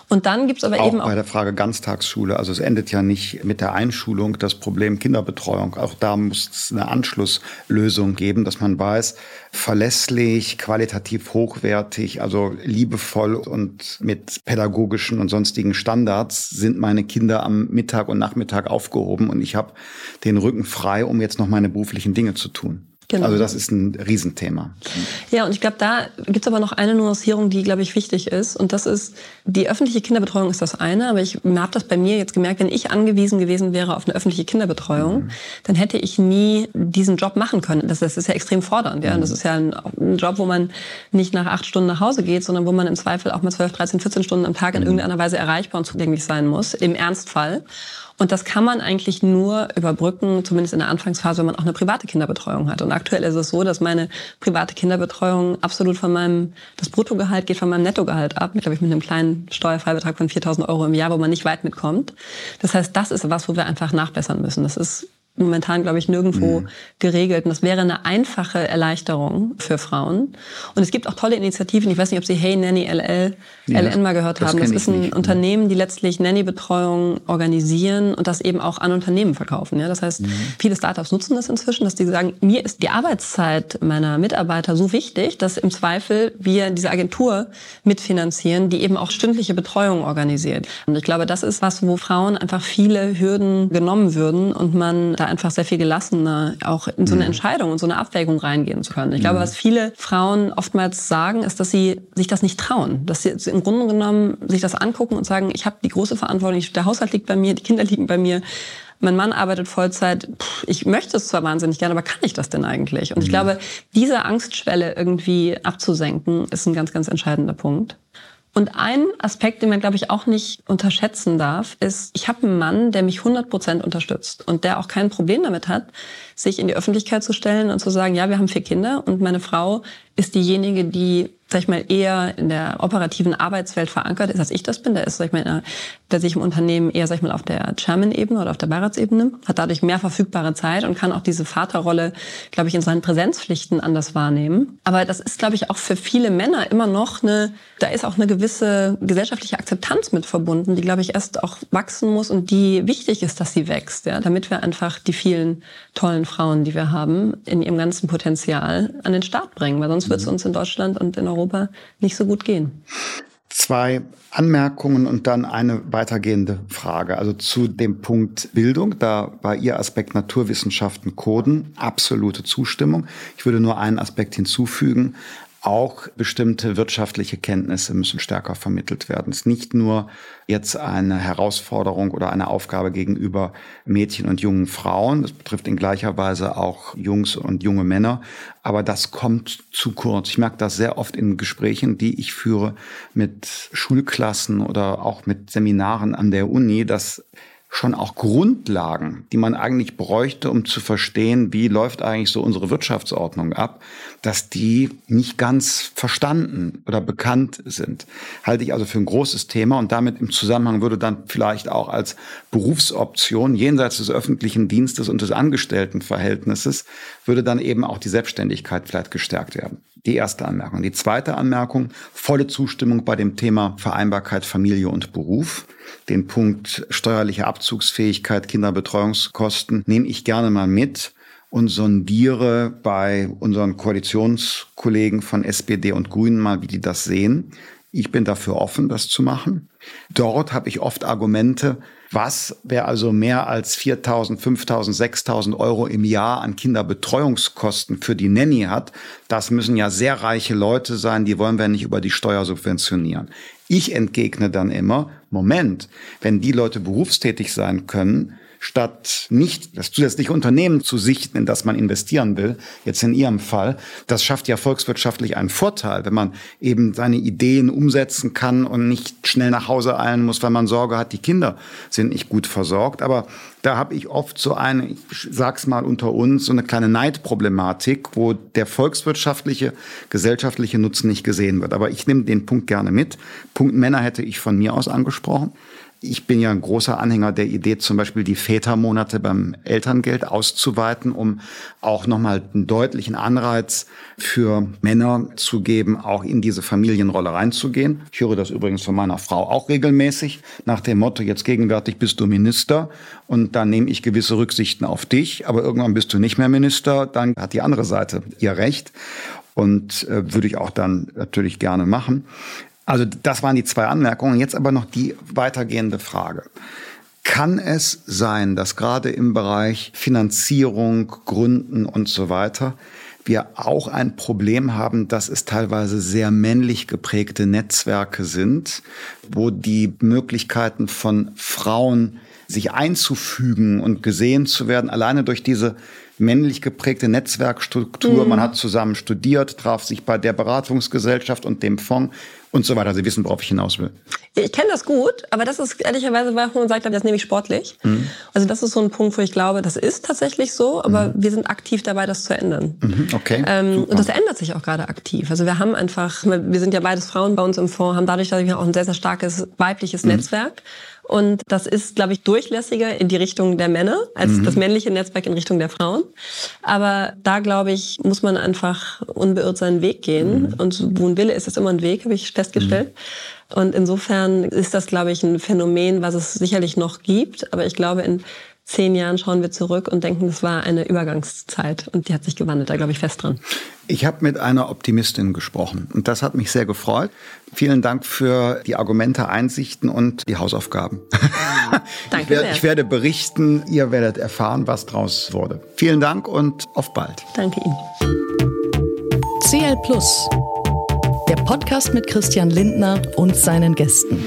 [0.10, 2.38] Und dann gibt's aber auch eben auch bei der Frage Ganztagsschule.
[2.38, 5.76] Also es endet ja nicht mit der Einschulung das Problem Kinderbetreuung.
[5.76, 9.16] Auch da muss es eine Anschlusslösung geben, dass man weiß,
[9.52, 17.68] verlässlich, qualitativ hochwertig, also liebevoll und mit pädagogischen und sonstigen Standards sind meine Kinder am
[17.68, 19.74] Mittag und Nachmittag aufgehoben und ich habe
[20.24, 22.91] den Rücken frei, um jetzt noch meine beruflichen Dinge zu tun.
[23.12, 23.26] Genau.
[23.26, 24.70] Also das ist ein Riesenthema.
[25.32, 28.28] Ja, und ich glaube, da gibt es aber noch eine Nuancierung, die, glaube ich, wichtig
[28.28, 28.56] ist.
[28.56, 32.18] Und das ist, die öffentliche Kinderbetreuung ist das eine, aber ich habe das bei mir
[32.18, 35.30] jetzt gemerkt, wenn ich angewiesen gewesen wäre auf eine öffentliche Kinderbetreuung, mhm.
[35.64, 37.86] dann hätte ich nie diesen Job machen können.
[37.86, 39.04] Das, das ist ja extrem fordernd.
[39.04, 39.18] Ja?
[39.18, 39.22] Mhm.
[39.22, 40.72] Das ist ja ein, ein, Job, wo man
[41.12, 43.74] nicht nach acht Stunden nach Hause geht, sondern wo man im Zweifel auch mal 12,
[43.74, 44.88] 13, 14 Stunden am Tag in mhm.
[44.88, 47.66] irgendeiner Weise erreichbar und zugänglich sein muss, im Ernstfall.
[48.18, 51.74] Und das kann man eigentlich nur überbrücken, zumindest in der Anfangsphase, wenn man auch eine
[51.74, 52.82] private Kinderbetreuung hat.
[52.82, 57.58] Und aktuell ist es so, dass meine private Kinderbetreuung absolut von meinem, das Bruttogehalt geht
[57.58, 61.12] von meinem Nettogehalt ab, glaube ich, mit einem kleinen Steuerfreibetrag von 4.000 Euro im Jahr,
[61.12, 62.14] wo man nicht weit mitkommt.
[62.60, 64.64] Das heißt, das ist was, wo wir einfach nachbessern müssen.
[64.64, 66.68] Das ist momentan, glaube ich, nirgendwo mhm.
[67.00, 67.46] geregelt.
[67.46, 70.34] Und das wäre eine einfache Erleichterung für Frauen.
[70.76, 71.90] Und es gibt auch tolle Initiativen.
[71.90, 73.36] Ich weiß nicht, ob Sie Hey Nanny LL,
[73.68, 74.60] ja, LN mal gehört das haben.
[74.60, 75.16] Das ist ein nicht.
[75.16, 79.80] Unternehmen, die letztlich Nanny-Betreuung organisieren und das eben auch an Unternehmen verkaufen.
[79.80, 80.32] Ja, das heißt, mhm.
[80.60, 84.92] viele Startups nutzen das inzwischen, dass die sagen, mir ist die Arbeitszeit meiner Mitarbeiter so
[84.92, 87.48] wichtig, dass im Zweifel wir diese Agentur
[87.86, 90.68] mitfinanzieren, die eben auch stündliche Betreuung organisiert.
[90.88, 95.16] Und ich glaube, das ist was, wo Frauen einfach viele Hürden genommen würden und man
[95.22, 97.28] da einfach sehr viel gelassener auch in so eine mhm.
[97.28, 99.14] Entscheidung und so eine Abwägung reingehen zu können.
[99.14, 99.44] Ich glaube, mhm.
[99.44, 103.64] was viele Frauen oftmals sagen, ist, dass sie sich das nicht trauen, dass sie im
[103.64, 107.28] Grunde genommen sich das angucken und sagen, ich habe die große Verantwortung, der Haushalt liegt
[107.28, 108.42] bei mir, die Kinder liegen bei mir.
[109.00, 110.28] Mein Mann arbeitet Vollzeit.
[110.68, 113.16] Ich möchte es zwar wahnsinnig gerne, aber kann ich das denn eigentlich?
[113.16, 113.32] Und ich mhm.
[113.32, 113.60] glaube,
[113.96, 117.98] diese Angstschwelle irgendwie abzusenken, ist ein ganz, ganz entscheidender Punkt.
[118.54, 122.58] Und ein Aspekt, den man, glaube ich, auch nicht unterschätzen darf, ist, ich habe einen
[122.58, 125.88] Mann, der mich 100 Prozent unterstützt und der auch kein Problem damit hat,
[126.42, 129.22] sich in die Öffentlichkeit zu stellen und zu sagen, ja, wir haben vier Kinder und
[129.22, 129.84] meine Frau
[130.16, 134.64] ist diejenige, die sag ich mal, eher in der operativen Arbeitswelt verankert ist, als ich
[134.64, 134.96] das bin.
[134.96, 135.64] Der ist, sag ich mal,
[136.10, 139.34] der, sich im Unternehmen eher, sag ich mal, auf der Chairman-Ebene oder auf der Beiratsebene,
[139.46, 142.14] hat dadurch mehr verfügbare Zeit und kann auch diese Vaterrolle,
[142.52, 144.80] glaube ich, in seinen Präsenzpflichten anders wahrnehmen.
[144.86, 148.16] Aber das ist, glaube ich, auch für viele Männer immer noch eine, da ist auch
[148.16, 152.88] eine gewisse gesellschaftliche Akzeptanz mit verbunden, die, glaube ich, erst auch wachsen muss und die
[152.88, 155.64] wichtig ist, dass sie wächst, ja, damit wir einfach die vielen
[155.96, 160.10] tollen Frauen, die wir haben, in ihrem ganzen Potenzial an den Start bringen, weil sonst
[160.10, 160.34] wird es mhm.
[160.34, 162.84] uns in Deutschland und in Europa Europa nicht so gut gehen.
[163.50, 167.18] Zwei Anmerkungen und dann eine weitergehende Frage.
[167.18, 173.08] Also zu dem Punkt Bildung, da war Ihr Aspekt Naturwissenschaften, Coden, absolute Zustimmung.
[173.38, 175.16] Ich würde nur einen Aspekt hinzufügen.
[175.62, 179.32] Auch bestimmte wirtschaftliche Kenntnisse müssen stärker vermittelt werden.
[179.32, 180.10] Es ist nicht nur
[180.48, 183.54] jetzt eine Herausforderung oder eine Aufgabe gegenüber
[183.86, 185.22] Mädchen und jungen Frauen.
[185.22, 188.22] Das betrifft in gleicher Weise auch Jungs und junge Männer.
[188.64, 190.30] Aber das kommt zu kurz.
[190.30, 192.74] Ich merke das sehr oft in Gesprächen, die ich führe
[193.14, 197.24] mit Schulklassen oder auch mit Seminaren an der Uni, dass
[197.74, 202.70] schon auch Grundlagen, die man eigentlich bräuchte, um zu verstehen, wie läuft eigentlich so unsere
[202.70, 203.82] Wirtschaftsordnung ab,
[204.22, 208.08] dass die nicht ganz verstanden oder bekannt sind.
[208.44, 211.88] Halte ich also für ein großes Thema und damit im Zusammenhang würde dann vielleicht auch
[211.88, 212.18] als
[212.52, 216.84] Berufsoption jenseits des öffentlichen Dienstes und des Angestelltenverhältnisses
[217.26, 219.78] würde dann eben auch die Selbstständigkeit vielleicht gestärkt werden.
[220.06, 220.82] Die erste Anmerkung.
[220.82, 225.66] Die zweite Anmerkung, volle Zustimmung bei dem Thema Vereinbarkeit Familie und Beruf.
[226.10, 231.14] Den Punkt steuerliche Abzugsfähigkeit, Kinderbetreuungskosten nehme ich gerne mal mit
[231.52, 237.52] und sondiere bei unseren Koalitionskollegen von SPD und Grünen mal, wie die das sehen.
[237.92, 239.70] Ich bin dafür offen, das zu machen.
[240.10, 241.78] Dort habe ich oft Argumente,
[242.12, 248.28] was, wer also mehr als 4.000, 5.000, 6.000 Euro im Jahr an Kinderbetreuungskosten für die
[248.28, 248.92] Nanny hat,
[249.30, 253.30] das müssen ja sehr reiche Leute sein, die wollen wir nicht über die Steuer subventionieren.
[253.70, 255.88] Ich entgegne dann immer, Moment,
[256.20, 261.66] wenn die Leute berufstätig sein können, statt nicht das zusätzliche Unternehmen zu sichten, in das
[261.66, 266.36] man investieren will, jetzt in Ihrem Fall, das schafft ja volkswirtschaftlich einen Vorteil, wenn man
[266.62, 270.96] eben seine Ideen umsetzen kann und nicht schnell nach Hause eilen muss, weil man Sorge
[270.96, 271.58] hat, die Kinder
[271.90, 273.02] sind nicht gut versorgt.
[273.02, 273.26] Aber
[273.64, 278.16] da habe ich oft so eine, ich sag's mal unter uns, so eine kleine Neidproblematik,
[278.16, 279.74] wo der volkswirtschaftliche,
[280.12, 281.74] gesellschaftliche Nutzen nicht gesehen wird.
[281.74, 283.18] Aber ich nehme den Punkt gerne mit.
[283.56, 285.52] Punkt Männer hätte ich von mir aus angesprochen.
[286.04, 291.12] Ich bin ja ein großer Anhänger der Idee, zum Beispiel die Vätermonate beim Elterngeld auszuweiten,
[291.12, 291.42] um
[291.80, 293.86] auch nochmal einen deutlichen Anreiz
[294.18, 298.02] für Männer zu geben, auch in diese Familienrolle reinzugehen.
[298.12, 302.20] Ich höre das übrigens von meiner Frau auch regelmäßig, nach dem Motto, jetzt gegenwärtig bist
[302.20, 302.90] du Minister
[303.28, 307.06] und dann nehme ich gewisse Rücksichten auf dich, aber irgendwann bist du nicht mehr Minister,
[307.06, 308.92] dann hat die andere Seite ihr Recht
[309.54, 312.26] und äh, würde ich auch dann natürlich gerne machen.
[312.92, 314.38] Also das waren die zwei Anmerkungen.
[314.38, 316.44] Jetzt aber noch die weitergehende Frage.
[317.24, 322.74] Kann es sein, dass gerade im Bereich Finanzierung, Gründen und so weiter
[323.24, 328.84] wir auch ein Problem haben, dass es teilweise sehr männlich geprägte Netzwerke sind,
[329.32, 332.20] wo die Möglichkeiten von Frauen
[332.50, 335.78] sich einzufügen und gesehen zu werden, alleine durch diese
[336.22, 338.24] männlich geprägte Netzwerkstruktur.
[338.24, 338.30] Mhm.
[338.30, 342.16] Man hat zusammen studiert, traf sich bei der Beratungsgesellschaft und dem Fonds
[342.52, 342.94] und so weiter.
[342.94, 343.92] Sie wissen, worauf ich hinaus will.
[344.36, 347.78] Ich kenne das gut, aber das ist ehrlicherweise, wo man sagt, das nehme ich sportlich.
[347.84, 348.08] Mhm.
[348.34, 351.14] Also das ist so ein Punkt, wo ich glaube, das ist tatsächlich so, aber mhm.
[351.16, 352.76] wir sind aktiv dabei, das zu ändern.
[352.82, 353.08] Mhm.
[353.14, 353.44] Okay.
[353.48, 355.30] Ähm, und das ändert sich auch gerade aktiv.
[355.32, 358.30] Also wir haben einfach, wir sind ja beides Frauen bei uns im Fonds, haben dadurch,
[358.30, 360.12] dass wir auch ein sehr, sehr starkes weibliches mhm.
[360.12, 360.62] Netzwerk.
[361.04, 364.46] Und das ist, glaube ich, durchlässiger in die Richtung der Männer als mhm.
[364.46, 366.04] das männliche Netzwerk in Richtung der Frauen.
[366.62, 370.44] Aber da, glaube ich, muss man einfach unbeirrt seinen Weg gehen.
[370.44, 370.54] Mhm.
[370.58, 372.90] Und wo ein Wille ist, ist immer ein Weg, habe ich festgestellt.
[372.90, 373.58] Mhm.
[373.58, 377.52] Und insofern ist das, glaube ich, ein Phänomen, was es sicherlich noch gibt.
[377.52, 378.24] Aber ich glaube, in
[378.66, 382.36] zehn Jahren schauen wir zurück und denken, das war eine Übergangszeit und die hat sich
[382.36, 383.40] gewandelt, da glaube ich fest dran.
[383.88, 387.12] Ich habe mit einer Optimistin gesprochen und das hat mich sehr gefreut.
[387.54, 391.02] Vielen Dank für die Argumente, Einsichten und die Hausaufgaben.
[392.10, 392.52] Danke ich, werde, sehr.
[392.54, 395.62] ich werde berichten, ihr werdet erfahren, was draus wurde.
[395.76, 397.24] Vielen Dank und auf bald.
[397.36, 397.76] Danke Ihnen.
[399.50, 400.30] CL Plus,
[401.28, 404.24] der Podcast mit Christian Lindner und seinen Gästen.